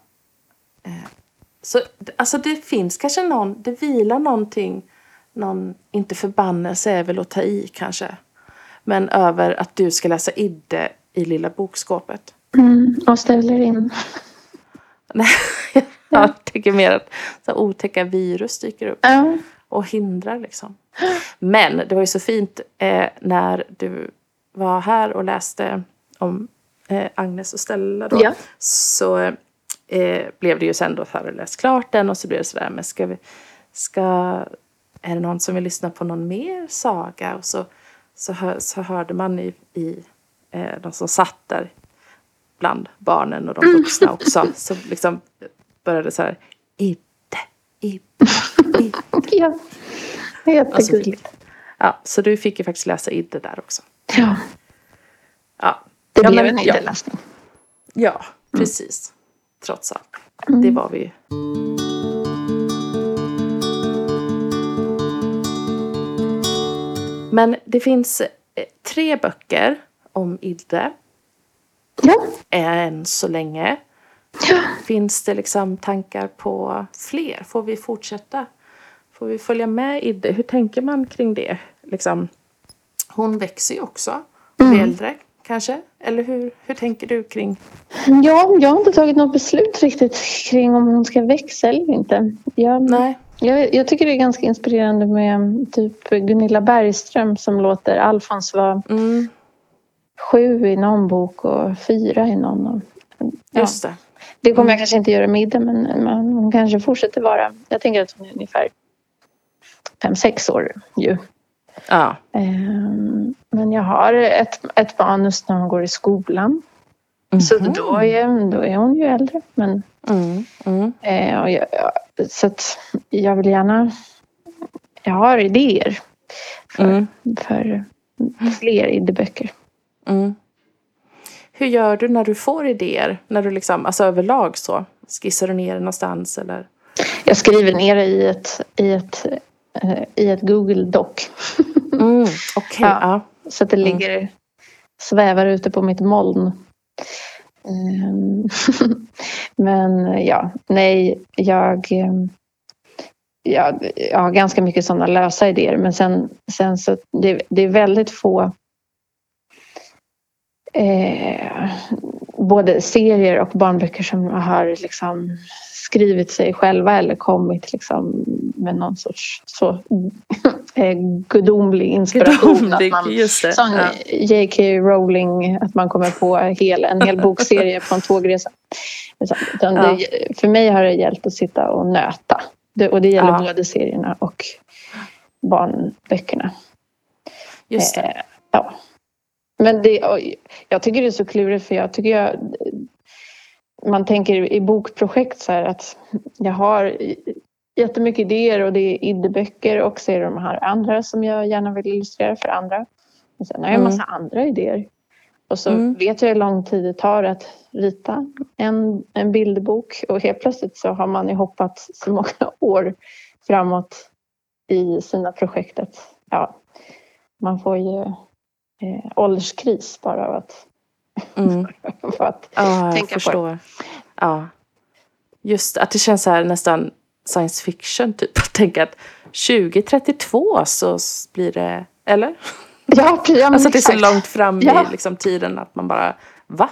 [1.68, 1.80] Så
[2.16, 4.82] alltså det finns kanske någon, det vilar någonting,
[5.32, 8.16] någon, inte förbannelse är väl att ta i kanske.
[8.84, 12.34] Men över att du ska läsa Idde i Lilla bokskåpet.
[12.54, 13.90] Mm, och ställer in.
[15.14, 15.26] Nej,
[16.08, 17.08] jag tänker mer att
[17.44, 19.36] så här, otäcka virus dyker upp Ja.
[19.68, 20.76] och hindrar liksom.
[21.38, 24.10] Men det var ju så fint eh, när du
[24.54, 25.82] var här och läste
[26.18, 26.48] om
[26.88, 28.20] eh, Agnes och Stella då.
[28.22, 28.34] Ja.
[28.58, 29.32] Så
[29.88, 32.44] eh, blev det ju sen då att du läst klart den och så blev det
[32.44, 33.16] sådär, men ska vi,
[33.72, 34.02] ska,
[35.02, 37.34] är det någon som vill lyssna på någon mer saga?
[37.36, 37.66] Och så,
[38.14, 40.04] så, hör, så hörde man i, i
[40.50, 41.72] eh, de som satt där
[42.58, 45.20] bland barnen och de vuxna också, så liksom
[45.84, 46.38] började så här,
[46.76, 47.00] Idde,
[47.80, 48.02] Idde,
[48.78, 48.92] Idde.
[49.30, 49.58] ja.
[50.46, 51.28] Jättegulligt.
[51.78, 53.82] Ja, så du fick ju faktiskt läsa Idde där också.
[54.16, 54.36] Ja.
[55.60, 55.80] Ja,
[56.12, 56.74] Det Ja, blev men- en ja.
[56.76, 57.16] idéläsning.
[57.94, 59.12] ja precis.
[59.66, 60.16] Trots allt.
[60.48, 60.62] Mm.
[60.62, 61.10] Det var vi ju.
[67.32, 68.28] Men det finns eh,
[68.82, 69.76] tre böcker
[70.12, 70.92] om Idde
[72.02, 72.26] Ja.
[72.50, 73.76] än så länge.
[74.48, 74.60] ja.
[74.84, 77.42] Finns det liksom tankar på fler?
[77.46, 78.46] Får vi fortsätta?
[79.12, 80.32] Får vi följa med Idde?
[80.32, 81.58] Hur tänker man kring det?
[81.82, 82.28] Liksom,
[83.08, 84.22] hon växer ju också.
[84.56, 84.80] Blir Mm.
[84.80, 85.14] äldre
[85.48, 85.80] kanske?
[86.00, 87.56] Eller hur, hur tänker du kring?
[88.06, 90.16] Ja, jag har inte tagit något beslut riktigt
[90.50, 92.32] kring om hon ska växa eller inte.
[92.54, 93.18] Jag, Nej.
[93.40, 98.82] jag, jag tycker det är ganska inspirerande med typ Gunilla Bergström som låter Alfons vara
[98.88, 99.28] Mm,
[100.32, 102.66] sju i någon bok och fyra i någon.
[102.66, 102.80] Och,
[103.50, 103.60] ja.
[103.60, 103.94] just det.
[104.40, 104.70] Det kommer Mm.
[104.70, 107.52] jag kanske inte göra med Ida men, men hon kanske fortsätter vara.
[107.68, 108.68] Jag tänker att hon är ungefär
[110.02, 111.16] fem, sex år ju.
[111.88, 112.16] Ja.
[112.32, 116.62] Ehm, Men jag har ett, ett manus när hon går i skolan.
[117.48, 117.72] Så Mhm.
[117.72, 119.40] då är, då är hon ju äldre.
[119.54, 121.66] Men, Mm, mm, eh, och jag,
[122.30, 122.78] så att
[123.10, 123.90] jag vill gärna...
[125.02, 125.98] Jag har idéer
[126.76, 127.06] för, mm,
[127.40, 127.84] för
[128.58, 129.50] fler idéböcker.
[130.06, 130.34] mm.
[131.52, 133.18] Hur gör du när du får idéer?
[133.28, 134.84] När du liksom, alltså överlag så?
[135.22, 136.66] Skissar du ner det någonstans eller?
[137.24, 139.26] Jag skriver ner det i ett, i ett,
[140.14, 141.30] i ett Google Doc.
[141.92, 142.22] Mm,
[142.56, 142.98] Okej, Ja.
[143.00, 143.20] ja.
[143.50, 143.88] Så att det Mm.
[143.88, 144.28] ligger
[145.02, 146.52] svävar ute på mitt moln.
[147.68, 148.48] Ehm,
[149.56, 152.28] Men ja, nej, jag, ehm,
[153.42, 157.68] jag, jag har ganska mycket sådana lösa idéer men sen, sen så det, det är
[157.68, 158.52] väldigt få
[160.72, 161.70] eh,
[162.36, 165.36] både serier och barnböcker som har liksom
[165.88, 168.24] skrivit sig själva eller kommit liksom
[168.56, 169.68] med någon sorts så
[170.74, 170.96] eh,
[171.28, 172.54] gudomlig inspiration.
[172.54, 173.52] Gudomlig, att man, just det.
[173.52, 173.88] Sån Ja.
[174.06, 174.62] J.K.
[174.62, 178.50] Rowling, att man kommer på hel, en hel bokserie på en tågresa.
[179.54, 179.82] Utan Ja.
[179.82, 182.40] det, för mig har det gällt att sitta och nöta.
[182.74, 183.38] Det, och det gäller Ja.
[183.38, 184.44] både serierna och
[185.42, 186.50] barnböckerna.
[187.68, 188.00] Just det.
[188.00, 188.72] Eh, ja.
[189.58, 190.00] Men det,
[190.68, 192.36] jag tycker det är så klurigt för jag tycker jag...
[193.86, 195.96] Man tänker i bokprojekt så här att
[196.38, 196.96] jag har
[197.76, 201.46] jättemycket idéer och det är idéböcker och så är det de här andra som jag
[201.46, 202.86] gärna vill illustrera för andra.
[203.38, 203.84] Och sen har jag en Mm.
[203.92, 204.88] massa andra idéer.
[205.48, 205.94] Och så Mm.
[205.94, 208.26] vet jag hur lång tid det tar att rita
[208.56, 212.28] en, en bilderbok och helt plötsligt så har man ju hoppat så många
[212.60, 212.94] år
[213.46, 214.10] framåt
[214.68, 215.98] i sina projektet.
[216.30, 216.54] Ja,
[217.40, 218.00] man får ju
[218.82, 220.66] eh, ålderskris bara av att,
[221.34, 221.66] Mm.
[222.18, 223.20] att Ja, jag tänka på det.
[223.20, 223.58] förstår.
[224.20, 224.46] Ja.
[225.42, 226.90] Just att det känns så här nästan
[227.24, 228.38] science fiction typ.
[228.38, 228.96] Att tänka att
[229.48, 230.98] 2032 så
[231.32, 232.34] blir det, eller?
[232.86, 234.82] Ja, ja Alltså att det är så långt fram Ja.
[234.88, 236.14] i liksom tiden att man bara,
[236.46, 236.70] va?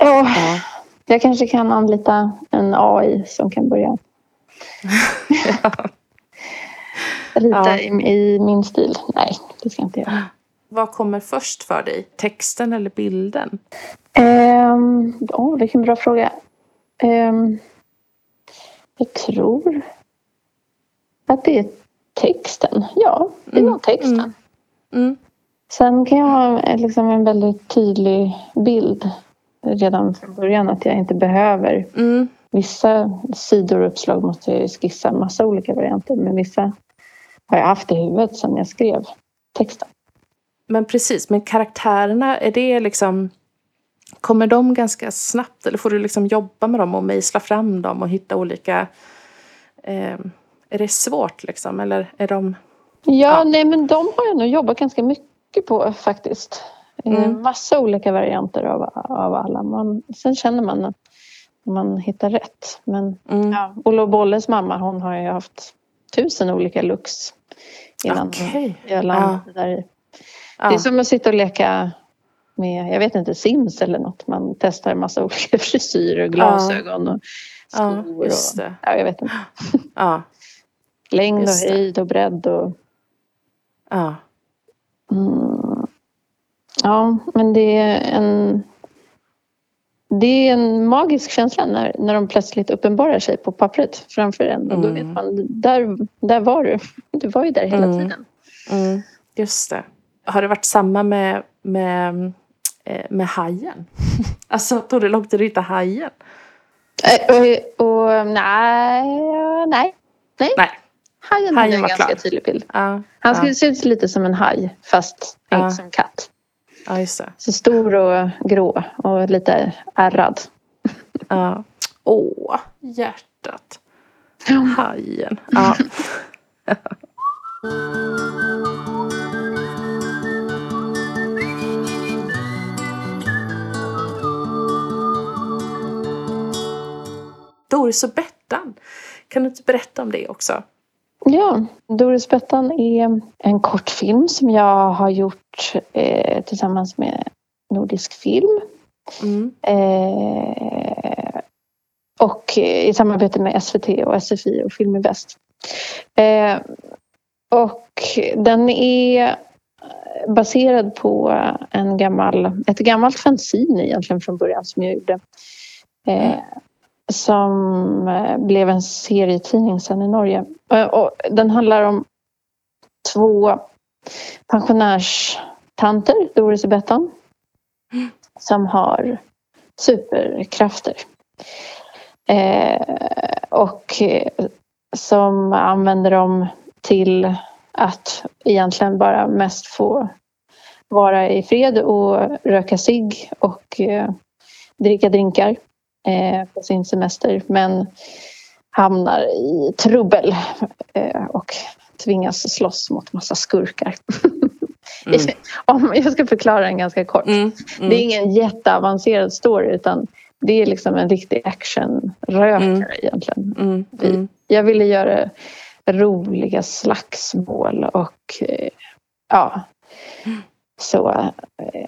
[0.00, 0.06] Åh,
[0.36, 0.60] Ja.
[1.06, 3.88] jag kanske kan anlita en AI som kan börja
[7.34, 7.78] rita Ja.
[7.78, 8.94] i, i min stil.
[9.14, 10.22] Nej, det ska jag inte göra.
[10.72, 12.02] Vad kommer först för dig?
[12.16, 13.58] Texten eller bilden?
[14.18, 16.32] Um, oh, vilken bra fråga.
[17.02, 17.58] Ehm,
[18.98, 19.80] jag tror
[21.26, 21.66] att det är
[22.14, 22.84] texten.
[22.96, 24.18] Ja, det är Mm, nog texten.
[24.20, 24.32] mm.
[24.92, 25.16] Mm.
[25.72, 29.10] Sen kan jag ha eh, liksom en väldigt tydlig bild
[29.66, 31.86] redan från början att jag inte behöver.
[31.96, 32.28] Mm.
[32.50, 36.72] Vissa sidor och uppslag måste jag skissa massa olika varianter men vissa
[37.46, 39.04] har jag haft i huvudet sedan jag skrev
[39.58, 39.88] texten.
[40.70, 43.30] Men precis, men karaktärerna, är det liksom...
[44.20, 48.02] Kommer de ganska snabbt eller får du liksom jobba med dem och mejsla fram dem
[48.02, 48.86] och hitta olika
[49.82, 50.18] eh,
[50.70, 51.80] är det svårt liksom?
[51.80, 52.56] Eller är de...
[53.04, 53.44] Ja, Ja.
[53.44, 56.62] nej men de har jag nog jobbat ganska mycket på faktiskt.
[57.04, 57.42] Eh, Mm.
[57.42, 59.62] Massa olika varianter av, av alla.
[59.62, 60.96] Man, sen känner man att
[61.66, 62.80] man hittar rätt.
[62.84, 63.52] Men Mm.
[63.52, 65.74] ja, Olle och Bolles mamma hon har ju haft
[66.16, 67.34] tusen olika looks
[68.04, 68.76] innan Okej.
[68.86, 69.84] jag landade där i.
[70.60, 70.74] Det Ja.
[70.74, 71.90] är som att sitta och leka
[72.54, 74.26] med, jag vet inte, Sims eller något.
[74.26, 77.20] Man testar en massa olika frisyrer och glasögon och
[77.72, 78.24] ja, skor.
[78.24, 78.74] just och, det.
[78.82, 79.34] ja, jag vet inte.
[79.94, 80.22] Ja,
[81.10, 81.70] Längd och det.
[81.70, 82.76] höjd och bredd och
[83.90, 84.14] ja.
[85.12, 85.86] Mm.
[86.82, 88.62] Ja, men det är en...
[90.20, 94.72] Det är en magisk känsla när, när de plötsligt uppenbarar sig på pappret framför en.
[94.72, 95.12] Och då vet Mm.
[95.12, 96.78] man, där, där var du.
[97.20, 97.98] Du var ju där hela Mm.
[97.98, 98.24] tiden.
[98.70, 99.02] Mm,
[99.34, 99.84] just det.
[100.24, 102.32] Har det varit samma med, med,
[102.84, 103.86] eh, med hajen?
[104.48, 106.10] alltså, tog det lång tid att hitta hajen?
[107.04, 109.02] Eh, Och, och nej,
[109.66, 109.94] nej.
[110.38, 110.70] Nej, Nej.
[111.20, 112.16] hajen, Hajen en var ganska klar.
[112.16, 112.64] tydlig bild.
[112.72, 115.64] Ja, Han skulle ja, se ut lite som en haj fast Ja.
[115.64, 116.30] inte som katt.
[116.86, 117.32] ja, just det.
[117.36, 120.40] Så stor och grå och lite ärrad.
[121.28, 121.64] Ja.
[122.04, 123.80] Åh, hjärtat.
[124.76, 125.40] Hajen.
[125.50, 125.76] Ja.
[137.80, 138.74] Doris och Bettan.
[139.28, 140.62] Kan du inte berätta om det också?
[141.24, 147.28] Ja, Doris Bettan är en kortfilm som jag har gjort eh, tillsammans med
[147.74, 148.60] Nordisk film.
[149.22, 149.54] Mm.
[149.62, 151.40] Eh,
[152.20, 155.38] och i samarbete med SVT och SFI och Film i Väst.
[156.14, 156.56] Eh,
[157.50, 157.88] och
[158.36, 159.36] den är
[160.28, 165.20] baserad på en gammal, ett gammalt fanzine egentligen från början som jag gjorde.
[166.06, 166.34] Eh,
[167.12, 170.44] som eh, blev en serietidning sen i Norge.
[170.72, 172.04] Eh, och den handlar om
[173.14, 173.58] två
[174.46, 177.10] pensionärstanter, Doris och Bettan,
[178.40, 179.18] som har
[179.80, 180.94] superkrafter.
[182.28, 182.82] Eh,
[183.48, 184.28] och eh,
[184.96, 186.46] som använder dem
[186.80, 187.34] till
[187.72, 190.08] att egentligen bara mest få
[190.88, 194.10] vara i fred och röka cigg och eh,
[194.78, 195.56] dricka drinkar
[196.54, 197.86] på sin semester men
[198.70, 200.34] hamnar i trubbel
[200.94, 201.54] eh, och
[202.04, 203.94] tvingas slåss mot massa skurkar.
[205.06, 205.20] Mm.
[205.64, 207.26] Om jag ska förklara den ganska kort.
[207.26, 207.52] Mm.
[207.78, 207.98] Det är Mm.
[207.98, 210.06] ingen jätteavancerad story utan
[210.40, 212.84] det är liksom en riktig actionrökare Mm.
[213.02, 213.54] egentligen.
[213.58, 213.84] Mm.
[214.02, 214.28] Mm.
[214.46, 215.30] Jag ville göra
[215.86, 218.68] roliga slagsmål och eh,
[219.28, 219.60] ja,
[220.80, 221.86] så eh,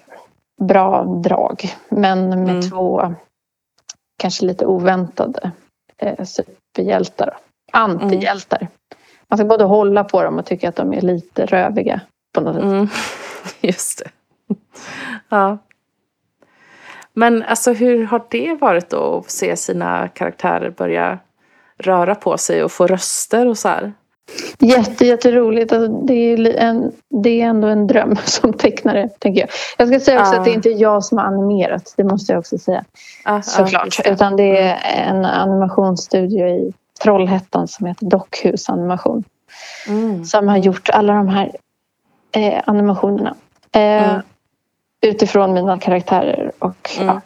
[0.61, 1.63] bra drag.
[1.89, 2.71] Men med Mm.
[2.71, 3.15] två
[4.23, 5.51] kanske lite oväntade
[5.99, 7.37] eh, superhjältar.
[7.73, 8.69] Antihjältar.
[9.29, 12.01] Man ska både hålla på dem och tycka att de är lite röviga
[12.35, 12.65] på något sätt.
[12.65, 12.89] Mm.
[13.61, 14.11] Just det.
[15.29, 15.59] Ja.
[17.13, 21.19] Men alltså hur har det varit då att se sina karaktärer börja
[21.79, 23.93] röra på sig och få röster och så här?
[24.59, 25.73] Jätte, jätteroligt.
[25.73, 26.93] Alltså, det, är en,
[27.23, 29.49] det är ändå en dröm som tecknare, tänker jag.
[29.79, 30.39] Jag ska säga också Ja.
[30.39, 31.95] att det är inte jag som har animerat.
[31.97, 32.85] Det måste jag också säga.
[33.25, 34.01] Ja, Såklart.
[34.05, 34.11] det.
[34.11, 34.79] Utan det är
[35.11, 39.25] en animationsstudio i Trollhättan som heter Dockhus Animation.
[39.89, 40.25] Mm.
[40.25, 41.53] Som har gjort alla de här
[42.33, 43.35] eh, animationerna.
[43.73, 44.21] Eh, Mm.
[45.05, 46.53] Utifrån mina karaktärer.
[46.59, 47.07] Och, Mm.
[47.07, 47.21] ja.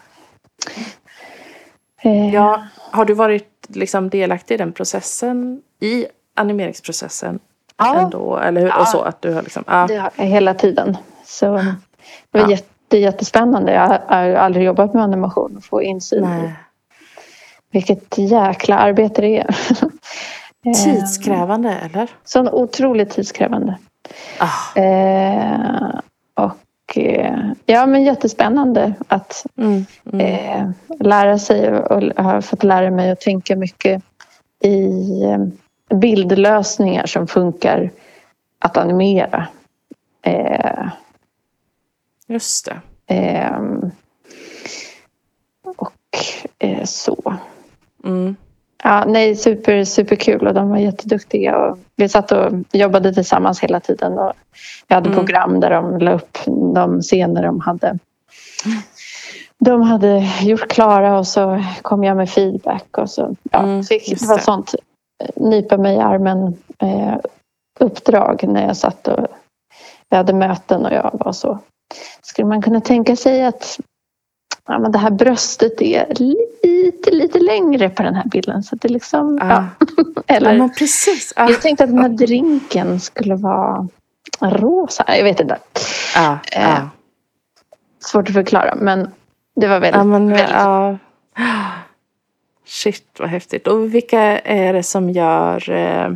[2.11, 5.63] Eh, Ja, har du varit liksom delaktig i den processen?
[5.81, 6.07] I
[6.37, 7.39] animeringsprocessen
[7.77, 8.37] ja, ändå?
[8.37, 8.69] Eller hur?
[8.69, 8.81] Ja.
[8.81, 9.65] Och så att du har liksom...
[9.67, 9.85] Ja.
[9.89, 10.97] det har jag hela tiden.
[11.25, 11.75] Så det
[12.31, 12.51] var Ja.
[12.51, 13.73] jätte, jättespännande.
[13.73, 16.53] Jag har- aldrig jobbat med animation och få insyn i Nej.
[17.71, 19.57] vilket jäkla arbete det är.
[20.67, 22.11] Eh, Tidskrävande, eller?
[22.25, 23.79] Så otroligt tidskrävande.
[24.39, 24.81] Ah.
[24.81, 26.01] Eh,
[26.35, 29.87] och eh, ja, men jättespännande att Mm.
[30.13, 30.21] Mm.
[30.27, 30.71] eh,
[31.01, 34.03] lära sig och, och har fått lära mig att tänka mycket
[34.63, 34.85] i
[35.25, 35.39] eh,
[35.95, 37.91] bildlösningar som funkar
[38.59, 39.47] att animera.
[40.23, 40.89] Eh,
[42.27, 42.81] Just det.
[43.15, 43.91] ehm,
[45.77, 45.93] och
[46.59, 47.35] eh, så.
[48.05, 48.37] Mm.
[48.83, 51.57] Ja, nej, super, superkul och de var jätteduktiga.
[51.59, 54.19] Och vi satt och jobbade tillsammans hela tiden.
[54.19, 54.33] Och
[54.89, 55.19] vi hade Mm.
[55.19, 56.39] program där de la upp
[56.75, 57.99] de scener de hade.
[59.59, 62.99] De hade gjort klara och så kom jag med feedback.
[62.99, 64.43] Och så, ja, Mm, fick, det var det.
[64.43, 64.81] sånt eh,
[65.37, 67.15] nypa mig i armen eh,
[67.81, 69.27] uppdrag när jag satt och
[70.11, 71.59] vi hade möten och jag var så.
[72.23, 73.79] Skulle man kunna tänka sig att
[74.69, 76.07] ja, men det här bröstet är
[76.63, 78.63] lite, lite längre på den här bilden.
[78.63, 79.49] Så det är liksom, Ah.
[79.49, 79.65] ja.
[80.27, 81.33] Eller, Ja, precis.
[81.37, 81.51] Ah.
[81.51, 83.89] jag tänkte att den här drinken skulle vara
[84.41, 85.05] rosa.
[85.17, 85.59] Jag vet inte.
[86.15, 86.91] Ja, Eh, ja.
[88.01, 89.11] Svårt att förklara men
[89.57, 91.01] det var väldigt, Ja, men, väldigt.
[92.67, 93.67] Shit vad häftigt.
[93.67, 96.11] Och vilka är det som gör eh,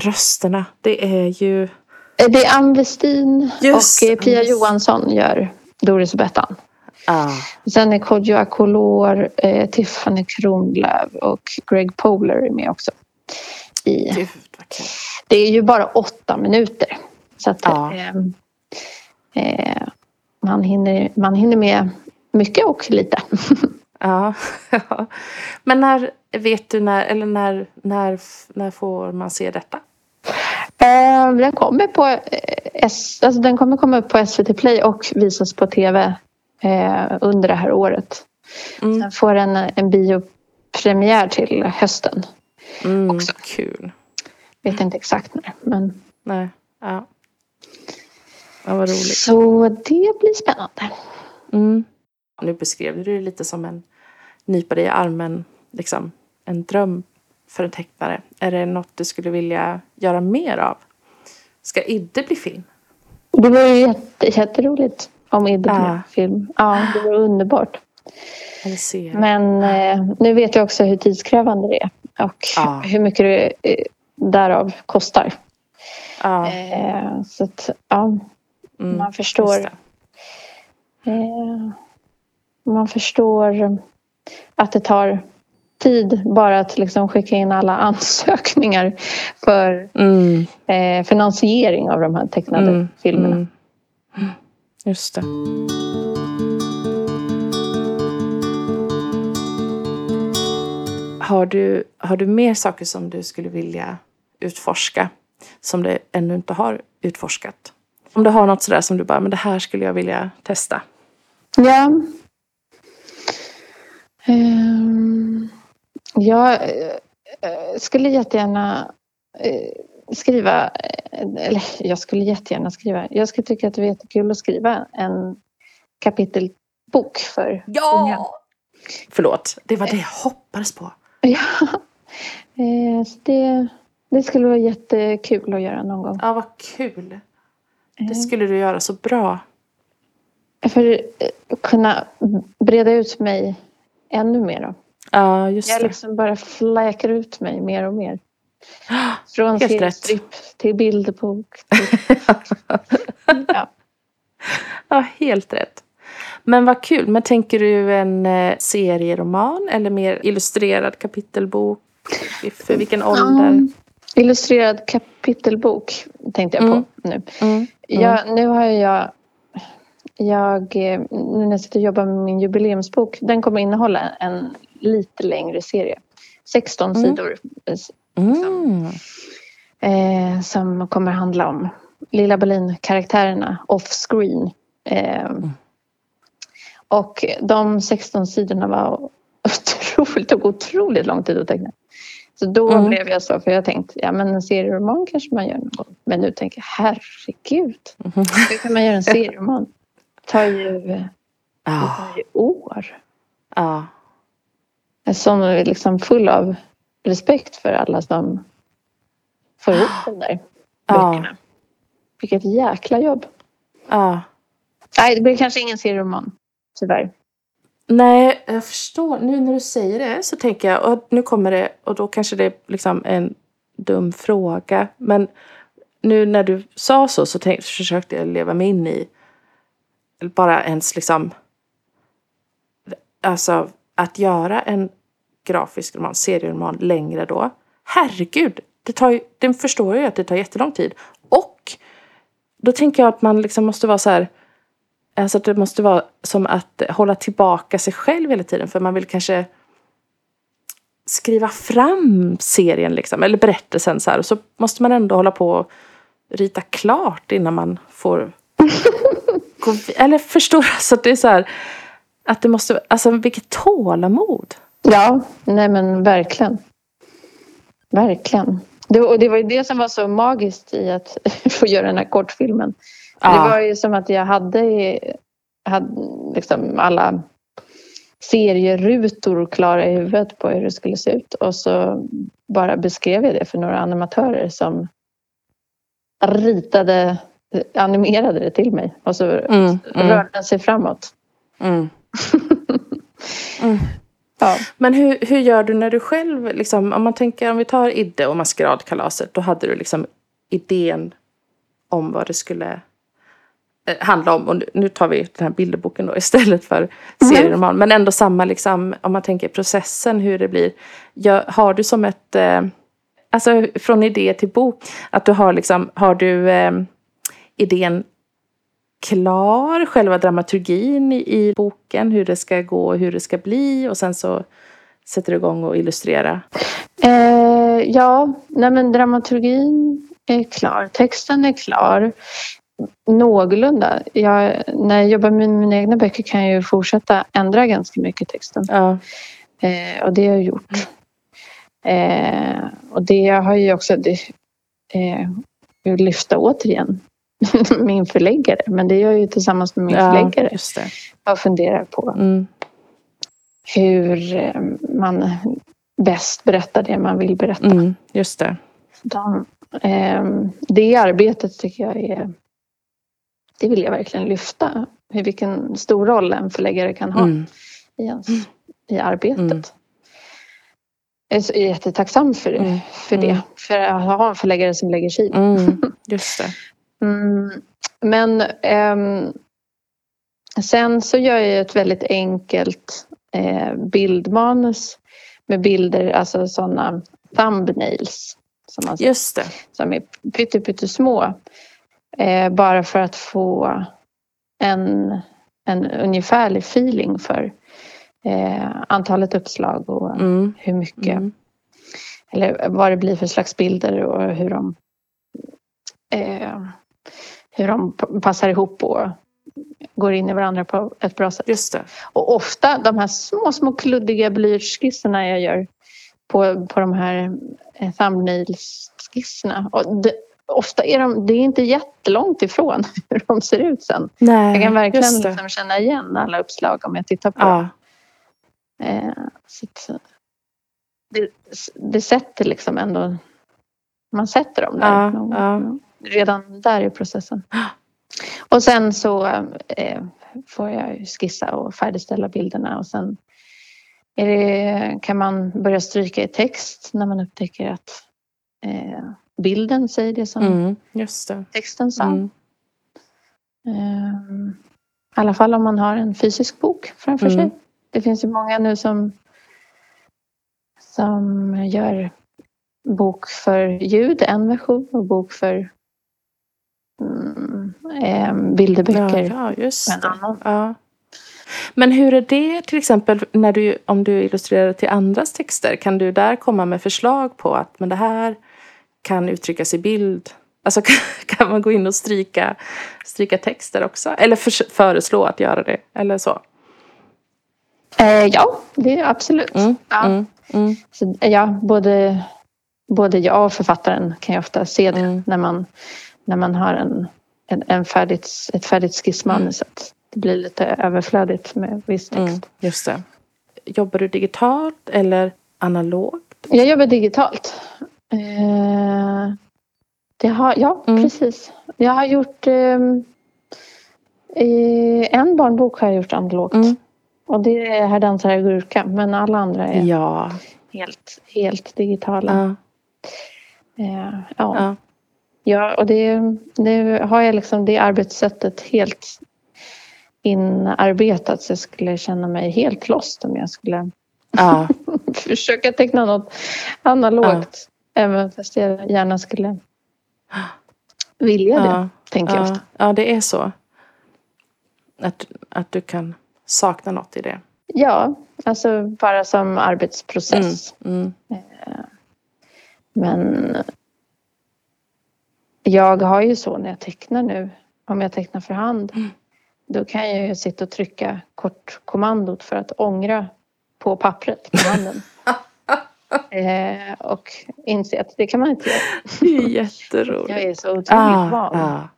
[0.00, 0.64] rösterna?
[0.80, 1.62] Det är ju...
[1.62, 1.68] Eh,
[2.28, 4.46] Det är Ann Westin och eh, Pia Ann.
[4.46, 5.52] Johansson gör
[5.82, 6.56] Doris och Bettan.
[7.06, 7.30] Ah,
[7.72, 11.40] Sen är Kodjo Akolor, eh, Tiffany Kronlöf och
[11.70, 12.90] Greg Poler är med också.
[13.84, 14.26] I, gud kul.
[15.28, 16.96] det är ju bara åtta minuter.
[17.36, 17.92] Så att Ja.
[17.94, 18.14] eh,
[19.34, 19.82] eh,
[20.42, 21.88] man, hinner, man hinner med
[22.32, 23.18] mycket och lite.
[23.98, 24.34] Ja.
[25.64, 29.80] Men när vet du när, eller när, när, när får man se detta?
[30.78, 32.20] Eh, den kommer på eh,
[32.74, 36.14] S, alltså den kommer komma upp på SVT Play och visas på TV
[36.60, 38.24] eh, under det här året.
[38.82, 39.00] Mm.
[39.00, 42.22] Sen får den en biopremiär till hösten.
[42.84, 43.32] Mm, Också.
[43.42, 43.92] Kul.
[44.62, 46.48] Vet inte exakt när men Nej.
[46.80, 47.06] Ja.
[48.64, 49.16] ja, vad roligt.
[49.16, 50.90] så det blir spännande.
[51.52, 51.84] Mm.
[52.42, 53.82] Nu beskrev du det lite som en
[54.44, 56.12] nypa dig i armen, liksom
[56.44, 57.02] en dröm
[57.48, 58.20] för en tecknare.
[58.40, 60.76] Är det något du skulle vilja göra mer av?
[61.62, 62.62] Ska Idde bli film?
[63.30, 66.48] Det vore jätte, jätteroligt om Idde blev film.
[66.56, 67.78] Ja, det vore underbart.
[69.14, 71.90] Men eh, nu vet jag också hur tidskrävande det är
[72.24, 72.80] och Ja.
[72.84, 73.24] hur mycket
[73.62, 73.84] det eh,
[74.14, 75.32] därav kostar.
[76.22, 78.18] ja, Eh, så att, ja,
[78.80, 79.70] mm, man förstår.
[81.04, 81.70] Eh,
[82.66, 83.78] man förstår
[84.54, 85.18] att det tar
[85.78, 88.92] tid bara att liksom skicka in alla ansökningar
[89.44, 93.34] för Mm, eh, finansiering av de här tecknade mm, filmerna.
[93.36, 93.46] mm.
[94.84, 95.22] Just det.
[101.20, 103.98] Har du, har du mer saker som du skulle vilja
[104.40, 105.08] utforska
[105.60, 107.72] som du ännu inte har utforskat?
[108.12, 110.82] Om du har något sådär som du bara, men det här skulle jag vilja testa.
[111.56, 111.90] Ja.
[114.26, 115.48] Ehm,
[116.14, 116.92] jag eh,
[117.40, 118.94] eh, skulle jättegärna
[119.38, 119.72] eh,
[120.12, 120.68] skriva,
[121.38, 125.36] eller jag skulle jättegärna skriva, jag skulle tycka att det var jättekul att skriva en
[125.98, 128.18] kapitelbok för unga.
[129.10, 130.92] Förlåt, det var det jag hoppades på.
[131.20, 131.38] Ja.
[133.06, 133.68] Så det,
[134.10, 136.18] det skulle vara jättekul att göra någon gång.
[136.22, 137.20] Ja, vad kul.
[137.98, 139.38] Det skulle du göra så bra.
[140.68, 141.00] För
[141.48, 142.06] att kunna
[142.58, 143.54] breda ut mig
[144.10, 144.60] ännu mer.
[144.60, 144.74] Då.
[145.10, 145.86] Ja, just Jag det.
[145.86, 148.18] liksom bara fläker ut mig mer och mer.
[149.36, 151.46] Från seriestripp till bilderbok.
[151.68, 152.16] Till,
[153.48, 153.70] ja.
[154.88, 155.82] Ja, helt rätt.
[156.44, 157.06] Men vad kul.
[157.08, 161.80] Men tänker du en eh, serieroman eller mer illustrerad kapitelbok?
[162.54, 163.48] För vilken ålder?
[163.48, 163.72] Um,
[164.14, 166.04] illustrerad kapitelbok
[166.34, 166.84] tänkte jag på Mm.
[167.02, 167.22] nu.
[167.40, 167.66] Mm.
[167.88, 169.10] Jag, nu har jag,
[170.16, 174.54] jag, eh, nu när jag sitter och jobbar med min jubileumsbok, den kommer innehålla en
[174.80, 175.98] lite längre serie.
[176.44, 177.02] 16 Mm.
[177.02, 177.36] sidor
[178.16, 178.86] Mm.
[179.80, 181.68] eh, som kommer handla om
[182.10, 184.50] Lilla Berlin-karaktärerna off-screen.
[184.84, 185.30] Eh,
[186.88, 189.08] Och de 16 sidorna var
[189.96, 191.70] otroligt, tog otroligt lång tid att teckna.
[192.34, 192.84] Så då Mm.
[192.90, 195.94] blev jag så, för jag tänkte, ja men en serieroman kanske man gör någon gång.
[196.04, 198.12] Men nu tänker jag, herregud, Mhm.
[198.50, 199.66] hur kan man göra en serieroman?
[200.26, 201.08] Det tar ju, det
[201.64, 201.96] Ja.
[201.98, 203.02] tar ju år.
[203.56, 203.86] Ja.
[205.14, 206.54] Som är liksom full av
[207.04, 208.44] respekt för alla som
[209.60, 210.38] får ihop de där
[210.86, 210.94] Ja.
[211.12, 211.36] böckerna.
[212.20, 213.26] Vilket jäkla jobb.
[213.88, 214.20] ja.
[214.98, 216.32] Nej, det blir kanske ingen serieroman.
[216.80, 217.10] Tyvärr.
[217.86, 219.18] Nej, jag förstår.
[219.18, 222.36] Nu när du säger det så tänker jag, och nu kommer det, och då kanske
[222.36, 223.34] det är liksom en
[223.76, 224.88] dum fråga.
[224.96, 225.28] Men
[226.00, 229.08] nu när du sa så så tänk, försökte jag leva mig in i,
[230.20, 231.30] bara ens liksom,
[233.20, 234.88] alltså att göra en
[235.46, 237.50] grafisk roman, serieroman längre då.
[237.84, 240.94] Herregud, det tar ju, den förstår jag ju att det tar jättelång tid.
[241.28, 241.72] Och
[242.62, 244.28] då tänker jag att man liksom måste vara så här,
[245.18, 248.68] Alltså att det måste vara som att hålla tillbaka sig själv hela tiden.
[248.68, 249.44] För man vill kanske
[251.06, 254.18] skriva fram serien liksom, eller berättelsen så här.
[254.18, 255.70] Och så måste man ändå hålla på och
[256.30, 258.32] rita klart innan man får
[259.66, 260.94] gå Eller förstår du?
[260.94, 261.48] Att det är så här,
[262.24, 264.54] att det måste, alltså vilket tålamod.
[264.82, 266.58] Ja, nej men verkligen.
[267.90, 268.60] Verkligen.
[268.88, 271.18] Det, och det var ju det som var så magiskt i att
[271.50, 272.74] få göra den här kortfilmen.
[273.20, 274.98] Det var ju som att jag hade
[275.66, 275.88] hade
[276.34, 277.22] liksom alla
[278.24, 281.34] serierutor klara i huvudet på hur det skulle se ut.
[281.34, 282.06] Och så
[282.48, 284.88] bara beskrev jag det för några animatörer som
[286.24, 287.18] ritade,
[287.74, 288.94] animerade det till mig.
[289.02, 290.08] Och så Mm, mm.
[290.08, 291.08] rörde den sig framåt.
[291.58, 291.88] Mm.
[293.62, 293.78] Mm.
[294.40, 294.56] Ja.
[294.76, 297.88] Men hur, hur gör du när du själv, liksom, om man tänker om vi tar
[297.90, 300.06] Idde och maskeradkalaset, då hade du liksom
[300.50, 301.14] idén
[301.88, 302.80] om vad det skulle
[303.88, 304.48] eh, handla om.
[304.48, 306.88] Och nu- tar vi den här bilderboken då istället för
[307.20, 307.76] serieroman.
[307.76, 310.72] Men ändå samma, liksom, om man tänker processen, hur det blir.
[311.14, 312.62] Jag, har du som ett, eh,
[313.30, 316.72] alltså från idé till bok, att du har liksom, har du eh,
[317.56, 318.04] idén
[319.06, 323.88] klar, själva dramaturgin i, i boken, hur det ska gå och hur det ska bli
[323.88, 324.44] och sen så
[325.08, 326.40] sätter du igång och illustrera.
[327.02, 330.88] Eh, ja, nej men dramaturgin är klar.
[330.92, 332.12] Texten är klar.
[333.06, 334.02] Någorlunda.
[334.12, 338.28] Jag, när jag jobbar med mina egna böcker kan jag ju fortsätta ändra ganska mycket
[338.28, 338.64] texten.
[338.68, 338.98] Ja.
[339.60, 340.72] Eh, och det har jag gjort.
[341.84, 344.18] Eh, och det har ju också det,
[344.94, 347.00] eh, lyfta återigen
[347.80, 348.60] min förläggare.
[348.66, 350.48] Men det gör jag ju tillsammans med min ja, förläggare.
[350.52, 350.86] just det.
[351.24, 352.46] Jag funderar på Mm.
[353.74, 355.30] hur eh, man
[356.02, 357.66] bäst berättar det man vill berätta.
[357.66, 358.56] Mm, just det.
[359.02, 359.44] De,
[359.82, 362.32] ehm, det arbetet tycker jag är...
[363.60, 364.86] Det vill jag verkligen lyfta.
[365.12, 367.46] Hur, vilken stor roll en förläggare kan ha Mm.
[367.98, 368.26] i, ens,
[368.90, 369.38] i arbetet.
[369.40, 369.62] Mm.
[371.28, 372.78] Jag är jättetacksam för, det- Mm.
[372.92, 373.30] för det.
[373.30, 373.42] Mm.
[373.56, 375.30] För att ha en förläggare som lägger sig i.
[375.36, 376.48] Mm, just det.
[377.02, 377.50] Mm.
[378.00, 379.32] Men ehm,
[380.62, 384.98] sen så gör jag ett väldigt enkelt eh, bildmanus
[385.46, 387.02] med bilder, alltså sådana
[387.36, 388.38] thumbnails.
[388.68, 388.96] Som man.
[389.00, 389.44] Just det.
[389.72, 390.00] som är
[390.32, 391.34] pytte, pyttesmå.
[392.18, 393.84] Eh, bara för att få
[394.58, 395.18] en,
[395.64, 397.52] en ungefärlig feeling för
[398.24, 400.54] eh, antalet uppslag och Mm.
[400.58, 401.32] hur mycket, Mm.
[402.32, 404.74] eller vad det blir för slags bilder och hur de,
[406.12, 406.62] eh,
[407.50, 407.92] hur de
[408.22, 409.08] passar ihop och
[409.94, 411.48] går in i varandra på ett bra sätt.
[411.48, 411.84] Just det.
[412.12, 415.66] Och ofta de här små, små kluddiga blyertsskisserna jag gör
[416.26, 417.38] på, på de här
[417.74, 419.70] eh, thumbnails-skisserna.
[420.46, 424.08] Ofta är de, det är inte jättelångt ifrån hur de ser ut sen.
[424.18, 427.68] Nej, Jag kan verkligen liksom känna igen alla uppslag om jag tittar på Ja.
[428.82, 429.12] Eh,
[429.46, 429.98] så
[431.14, 431.28] det,
[431.74, 433.16] det sätter liksom ändå...
[434.12, 434.86] Man sätter dem där.
[434.86, 435.78] Ja, ja.
[435.98, 437.42] Redan där i processen.
[438.48, 439.26] Och sen så
[439.68, 440.02] eh,
[440.46, 443.16] får jag ju skissa och färdigställa bilderna och sen
[444.14, 447.90] är det, kan man börja stryka i text när man upptäcker att
[448.66, 449.10] eh,
[449.42, 451.44] bilden säger det som Mm, just det.
[451.52, 452.04] texten sa.
[452.04, 452.30] Mm.
[453.66, 454.52] Eh,
[455.16, 457.38] I alla fall om man har en fysisk bok framför Mm.
[457.38, 457.58] sig.
[457.90, 459.12] Det finns ju många nu som,
[460.80, 462.10] som gör
[462.88, 465.68] bok för ljud, en version, och bok för
[468.02, 469.22] eh, bilderböcker.
[469.22, 470.12] Ja, ja, just det.
[470.44, 470.74] Ja.
[471.74, 475.76] Men hur är det till exempel när du, om du illustrerar till andras texter?
[475.76, 478.36] Kan du där komma med förslag på att men det här
[479.02, 480.30] kan uttryckas i bild?
[480.64, 480.82] Alltså
[481.26, 482.56] kan, man gå in och stryka,
[483.04, 484.10] stryka texter också?
[484.18, 485.76] Eller för, föreslå att göra det?
[485.94, 486.40] Eller så?
[487.98, 489.54] Eh, ja, det är absolut.
[489.54, 490.04] Mm, Ja.
[490.04, 492.22] mm, mm, Så, ja, både,
[492.88, 495.22] både jag och författaren kan ju ofta se det Mm.
[495.26, 495.66] när, man,
[496.24, 497.06] när man har en,
[497.46, 499.62] en, en färdigt, ett färdigt skissmanus.
[499.62, 502.28] Att det blir lite överflödigt med viss text.
[502.28, 503.02] mm, just det.
[503.64, 506.46] Jobbar du digitalt eller analogt?
[506.48, 507.60] Jag jobbar digitalt.
[508.12, 509.32] Eh,
[510.16, 511.02] det har, ja, Mm.
[511.02, 511.52] precis.
[511.76, 512.46] Jag har gjort...
[512.46, 512.78] eh,
[515.10, 516.54] en barnbok har jag gjort analogt.
[516.54, 516.76] Mm.
[517.26, 518.84] Och det är Här dansar en gurka.
[518.86, 520.32] Men alla andra är Ja.
[520.72, 522.32] helt, helt digitala.
[523.74, 524.56] ja, Eh, ja.
[524.58, 524.76] ja.
[525.48, 526.20] Ja, och det,
[526.54, 529.20] det har jag liksom det arbetssättet helt
[530.22, 533.90] inarbetat så jag skulle känna mig helt lost om jag skulle
[534.30, 534.68] ja.
[535.14, 536.34] försöka teckna något
[536.82, 537.68] analogt.
[537.94, 539.56] Även fast jag gärna skulle
[541.18, 541.88] vilja det, ja.
[542.10, 542.60] tänker jag Ja, ofta.
[542.76, 543.52] ja, det är så.
[544.98, 546.14] Att, att du kan
[546.46, 547.40] sakna något i det.
[547.66, 550.74] Ja, alltså bara som arbetsprocess.
[550.84, 551.14] Mm.
[552.92, 553.56] Men
[555.66, 557.50] jag har ju så när jag tecknar nu,
[557.84, 559.08] om jag tecknar för hand, Mm.
[559.66, 563.26] då kan jag ju sitta och trycka kortkommandot för att ångra
[563.78, 565.02] på pappret med handen.
[566.30, 567.30] eh, och
[567.66, 568.80] inse att det kan man inte göra.
[569.20, 570.30] Det är jätteroligt.
[570.30, 571.56] Jag är så otroligt Ah, van.
[571.56, 571.88] ah.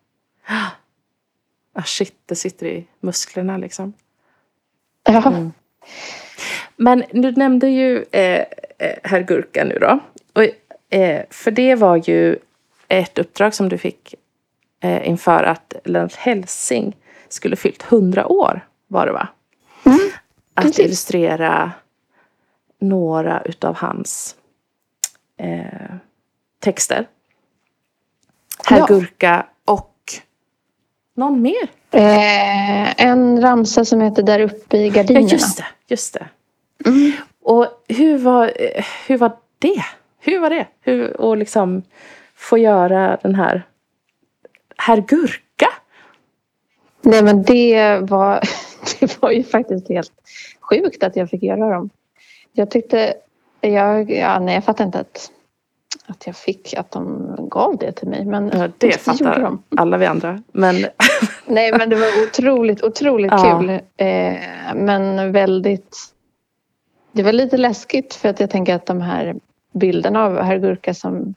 [1.73, 3.93] Ah, shit, det sitter i musklerna liksom.
[5.05, 5.27] Ja.
[5.29, 5.53] Mm.
[6.77, 8.39] Men du nämnde ju eh,
[8.79, 9.99] eh, herr Gurka nu då.
[10.35, 10.43] Och,
[10.99, 12.39] eh, för det var ju
[12.89, 14.15] ett uppdrag som du fick
[14.81, 16.97] eh, inför att Lennart Helsing
[17.29, 19.29] skulle fyllt 100 år var det va?
[19.85, 19.99] Mm,
[20.55, 20.79] att precis.
[20.85, 21.73] illustrera
[22.81, 24.37] några utav hans
[25.37, 25.95] eh,
[26.61, 27.07] texter.
[28.67, 28.87] Herr Ja.
[28.87, 29.95] Gurka och
[31.17, 31.69] någon mer.
[31.91, 35.29] Eh, en ramsa som heter Där uppe i Ja, gardinerna.
[35.29, 35.65] just det.
[35.87, 36.27] Just det.
[36.89, 37.13] Mm.
[37.43, 39.85] Och hur var, eh, hur var det?
[40.19, 40.67] Hur var det?
[40.81, 41.83] Hur, att liksom
[42.39, 43.63] få göra den här
[44.77, 45.67] Herr Gurka?
[47.03, 48.41] Nej men det var,
[49.01, 50.13] det var ju faktiskt helt
[50.61, 51.91] sjukt att jag fick göra dem.
[52.53, 53.15] Jag tyckte,
[53.61, 55.31] jag, ja, nej jag fattar inte att,
[56.07, 58.25] att jag fick, att de gav det till mig.
[58.25, 59.63] Men Ja, det fattar de.
[59.77, 60.43] alla vi andra.
[60.53, 60.77] Men
[61.47, 63.59] Nej men det var otroligt, otroligt Ja.
[63.61, 63.71] kul.
[63.97, 64.37] Eh,
[64.75, 65.97] men väldigt,
[67.13, 69.35] det var lite läskigt för att jag tänker att de här
[69.73, 71.35] bilderna av herr Gurka som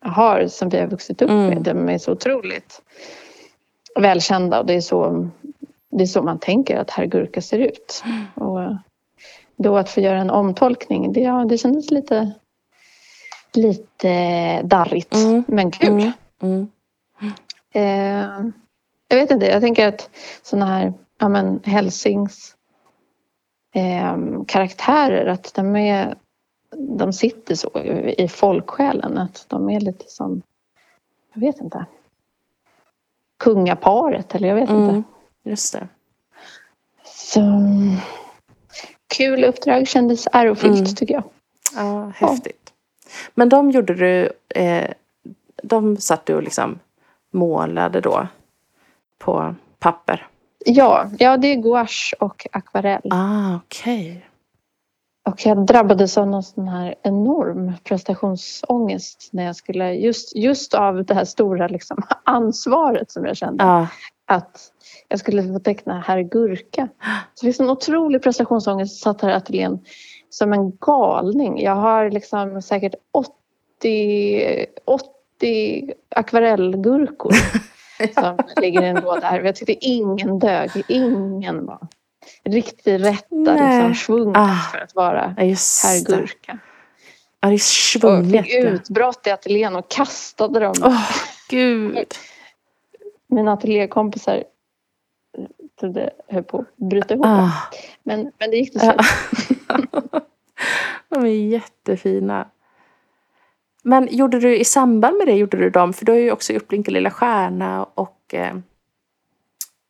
[0.00, 1.46] har, som vi har vuxit upp Mm.
[1.48, 2.82] med, de är så otroligt
[4.00, 5.28] välkända och det är så,
[5.90, 8.04] det är så man tänker att herr Gurka ser ut.
[8.34, 8.60] Och
[9.56, 12.32] då att få göra en omtolkning, det, ja, det kändes lite,
[13.54, 15.44] lite darrigt, Mm.
[15.48, 15.88] men kul.
[15.88, 16.68] mm, mm,
[17.72, 18.44] Eh,
[19.08, 20.10] jag vet inte, jag tänker att
[20.42, 22.54] sådana här ja, men Helsings
[23.74, 26.14] eh, karaktärer, att de, är,
[26.78, 27.70] de sitter så
[28.18, 29.18] i folksjälen.
[29.18, 30.42] Att de är lite som,
[31.32, 31.86] jag vet inte,
[33.38, 34.96] kungaparet eller jag vet mm.
[34.96, 35.08] inte.
[35.42, 35.88] Just det.
[37.04, 37.42] Så,
[39.16, 40.94] kul uppdrag, kändes ärofyllt Mm.
[40.94, 41.24] tycker jag.
[41.76, 42.72] Ja, häftigt.
[43.34, 44.90] Men de gjorde du, eh,
[45.62, 46.78] de satt du och liksom
[47.30, 48.28] målade då
[49.18, 50.26] på papper?
[50.64, 53.08] Ja, ja, det är gouache och akvarell.
[53.10, 54.28] Ah, okej.
[55.28, 61.04] Och jag drabbades av någon sån här enorm prestationsångest när jag skulle, just, just av
[61.04, 63.64] det här stora liksom, ansvaret som jag kände.
[63.64, 63.88] Ja.
[64.26, 64.60] Att
[65.08, 66.88] jag skulle få teckna herr Gurka.
[67.34, 69.04] Så det är en otrolig prestationsångest.
[69.04, 69.78] Jag satt här i ateljén
[70.30, 71.62] som en galning.
[71.62, 77.32] Jag har liksom säkert 80, 80 akvarellgurkor
[78.14, 79.40] som ligger i en låda här.
[79.40, 80.70] Jag tyckte ingen dög.
[80.88, 81.88] Ingen var
[82.44, 84.56] riktigt rätta liksom, svunget Ah.
[84.72, 86.16] för att vara Ja, just herr det.
[86.16, 86.58] Gurka.
[87.40, 88.44] Ja, det är Och svunget.
[88.44, 90.74] fick utbrott i ateljén och kastade dem.
[90.82, 91.10] Åh,
[91.48, 91.98] gud.
[93.28, 94.44] Mina ateljékompisar
[95.80, 97.26] trodde höll på att bryta ihop.
[97.26, 97.50] Ah.
[98.02, 98.96] Men, men det gick till slut.
[101.08, 102.48] De är jättefina.
[103.82, 106.52] Men gjorde du i samband med det, gjorde du dem, för du har ju också
[106.52, 108.56] gjort Blinka lilla stjärna och eh,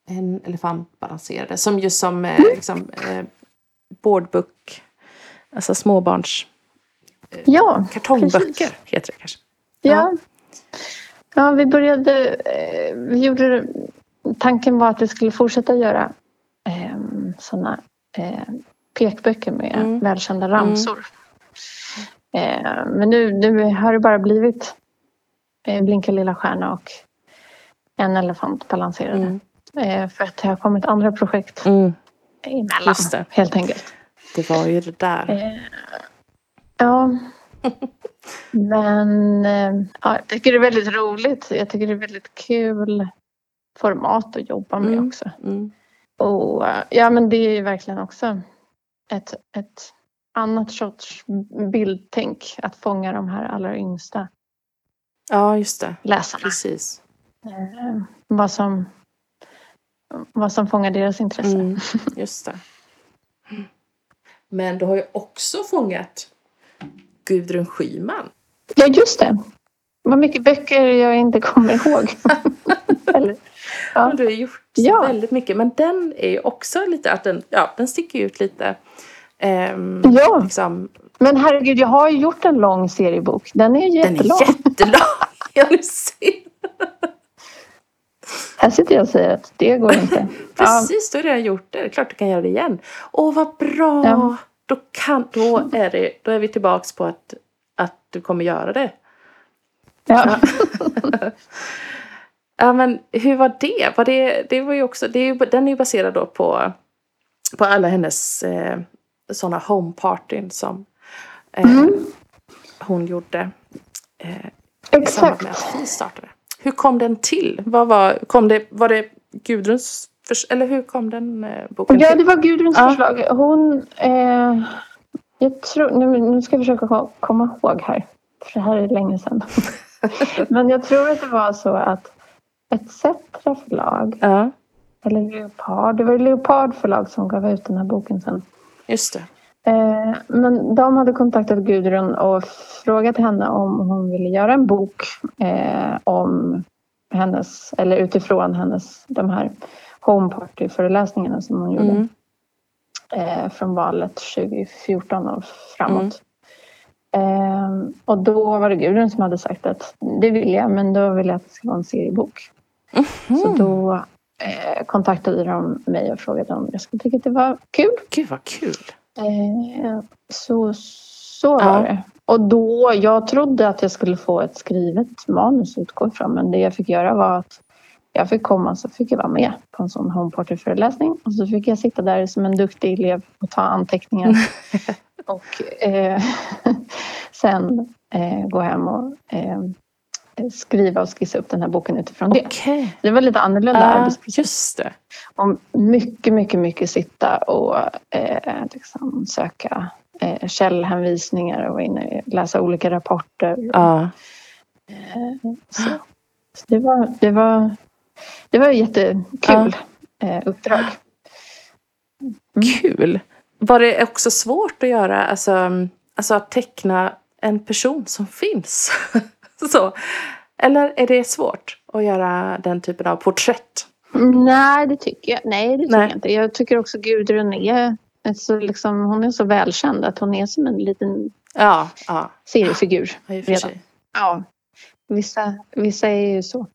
[0.08, 3.24] en elefant balanserade, som just som eh, liksom, eh,
[4.02, 4.82] boardbook,
[5.52, 6.46] alltså småbarns
[7.44, 8.72] Ja, kartongböcker Precis.
[8.84, 9.38] heter det kanske.
[9.82, 10.12] ja.
[11.34, 12.34] ja, vi började...
[12.34, 13.64] Eh, vi gjorde,
[14.38, 16.12] tanken var att vi skulle fortsätta göra
[16.68, 16.96] eh,
[17.38, 17.80] såna
[18.16, 18.38] eh,
[18.98, 20.00] pekböcker med Mm.
[20.00, 21.06] välkända ramsor.
[22.34, 24.74] Eh, men nu, nu har det bara blivit
[25.66, 26.90] eh, Blinka lilla stjärna och
[27.96, 29.22] en elefant balanserade.
[29.22, 29.40] Mm.
[29.78, 31.92] Eh, för att det har kommit andra projekt Mm,
[32.42, 33.24] emellan Just det.
[33.30, 33.94] helt enkelt.
[34.36, 35.30] det var ju det där.
[35.30, 35.60] Eh,
[36.76, 37.18] ja.
[38.50, 41.50] Men eh, ja, jag tycker det är väldigt roligt.
[41.50, 43.08] Jag tycker det är väldigt kul
[43.78, 45.08] format att jobba med Mm.
[45.08, 45.30] också.
[45.44, 45.70] Mm.
[46.18, 48.40] Och ja men det är ju verkligen också
[49.10, 49.82] ett, ett
[50.34, 51.24] annat sorts
[51.72, 52.44] bildtänk.
[52.62, 54.28] Att fånga de här allra yngsta
[55.30, 55.96] Ja, just det.
[56.02, 56.42] läsarna.
[56.42, 57.02] Precis.
[57.46, 58.84] Eh, vad, som,
[60.32, 61.54] vad som fångar deras intresse.
[61.58, 61.76] Mm,
[62.16, 62.58] just det.
[64.48, 66.28] Men du har ju också fångat
[67.24, 68.28] Gudrun Schyman.
[68.76, 69.38] Ja just det.
[70.02, 72.10] Vad mycket böcker jag inte kommer ihåg.
[73.14, 73.36] Eller,
[73.94, 74.12] Ja.
[74.16, 75.00] Du har gjort Ja.
[75.02, 75.56] väldigt mycket.
[75.56, 78.76] Men den är ju också lite att den, ja, den sticker ut lite.
[79.38, 83.50] Ehm, ja, liksom, men herregud jag har ju gjort en lång seriebok.
[83.54, 84.38] Den är ju den jättelång.
[84.42, 85.00] är jättelång.
[85.54, 86.34] Ja, du ser.
[88.56, 90.26] Här sitter jag och säger att det går inte.
[90.58, 91.78] Ja, Precis, du har redan gjort det.
[91.78, 92.78] Det är klart du kan göra det igen.
[93.12, 94.04] Åh, vad bra!
[94.04, 94.36] Ja.
[94.66, 97.34] Då, kan, då, är det, då är vi tillbaks på att,
[97.76, 98.92] att du kommer göra det.
[100.04, 100.38] ja.
[102.56, 103.96] Ja, men hur var det?
[103.96, 106.72] Var det, det var ju också, det är ju, den är ju baserad då på,
[107.58, 108.78] på alla hennes eh,
[109.32, 110.84] sådana homepartyn som
[111.52, 112.06] eh, Mm.
[112.78, 113.50] hon gjorde
[114.18, 114.46] eh,
[115.02, 115.74] i samband med exakt.
[115.74, 116.28] att vi startade.
[116.58, 117.60] Hur kom den till?
[117.66, 120.08] Vad var, kom det, var det Gudruns,
[120.50, 122.18] eller hur kom den eh, boken Ja, till?
[122.18, 122.88] det var Gudruns Ja.
[122.88, 123.24] förslag.
[123.36, 123.86] Hon...
[123.96, 124.62] Eh,
[125.38, 125.90] jag tror...
[125.90, 128.06] Nu, nu ska jag försöka ko- komma ihåg här.
[128.44, 129.42] För det här är länge sedan.
[130.48, 132.12] Men jag tror att det var så att
[132.74, 134.50] ett Cetera förlag, Ja,
[135.04, 138.42] eller Leopard, det var Leopard förlag som gav ut den här boken sen.
[138.86, 139.22] just det.
[139.68, 142.44] Eh, men de hade kontaktat Gudrun och
[142.84, 145.02] frågat henne om hon ville göra en bok
[145.38, 146.62] eh, om
[147.14, 149.50] hennes, eller utifrån hennes, de här
[150.00, 152.08] homeparty-föreläsningarna som hon gjorde Mm.
[153.12, 155.44] eh, från valet 2014 och
[155.76, 156.22] framåt.
[157.12, 157.70] Eh,
[158.04, 161.26] och då var det Gudrun som hade sagt att det vill jag, men då vill
[161.26, 162.50] jag att det ska vara en seriebok.
[163.42, 163.94] Så då
[164.42, 167.90] eh, kontaktade de mig och frågade om jag skulle tycka att det var kul.
[168.10, 168.74] Gud vad kul.
[169.18, 170.00] Eh,
[170.32, 171.72] så, så Ja.
[171.72, 172.02] var det.
[172.24, 176.30] Och då, jag trodde att jag skulle få ett skrivet manus att utgå ifrån.
[176.34, 177.60] Men det jag fick göra var att
[178.12, 181.18] jag fick komma så fick jag vara med på en sån homeparty-föreläsning.
[181.24, 184.34] Och så fick jag sitta där som en duktig elev och ta anteckningar.
[185.26, 186.22] och eh,
[187.32, 189.58] sen eh, gå hem och eh,
[190.52, 192.42] skriva och skissa upp den här boken utifrån det.
[192.46, 192.96] Okej.
[193.02, 194.38] Det var lite annorlunda Ja, arbetsprocess.
[194.38, 194.92] just det.
[195.34, 197.76] Och mycket, mycket, mycket sitta och
[198.10, 199.90] eh, liksom söka
[200.20, 203.56] eh, källhänvisningar och inne, läsa olika rapporter.
[203.72, 204.10] Ja.
[205.70, 205.82] Så,
[206.54, 207.76] så det, var, det, var,
[208.50, 209.76] det var jättekul
[210.22, 210.84] eh, uppdrag.
[212.80, 213.20] Kul.
[213.58, 215.70] Var det också svårt att göra, alltså,
[216.14, 218.90] alltså att teckna en person som finns?
[219.72, 219.92] så.
[220.62, 223.86] Eller är det svårt att göra den typen av porträtt?
[224.34, 226.08] Nej, det tycker jag, nej, det tycker Nej.
[226.08, 226.32] jag inte.
[226.32, 227.96] Jag tycker också Gudrun är,
[228.36, 232.30] så liksom, hon är så välkänd att hon är som en liten Ja, ja.
[232.44, 233.10] seriefigur.
[233.26, 233.70] ja Redan.
[234.14, 234.42] Ja,
[235.08, 236.66] vissa, vissa är ju så.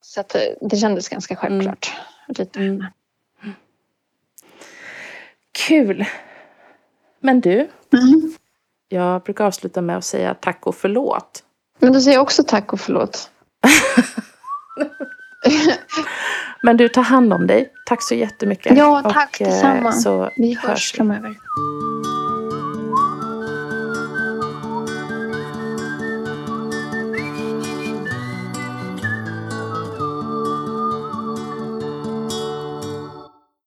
[0.00, 1.92] Så att eh, det kändes ganska självklart.
[2.28, 2.60] Lite.
[2.60, 2.84] Mm.
[5.52, 6.04] Kul.
[7.20, 8.34] Men du, Mm.
[8.88, 11.44] jag brukar avsluta med att säga tack och förlåt.
[11.80, 13.30] Men då säger jag också tack och förlåt.
[16.62, 17.72] Men du, ta hand om dig.
[17.86, 18.76] Tack så jättemycket.
[18.76, 19.92] Ja, tack Och, eh, detsamma.
[19.92, 21.34] Så Vi hörs framöver.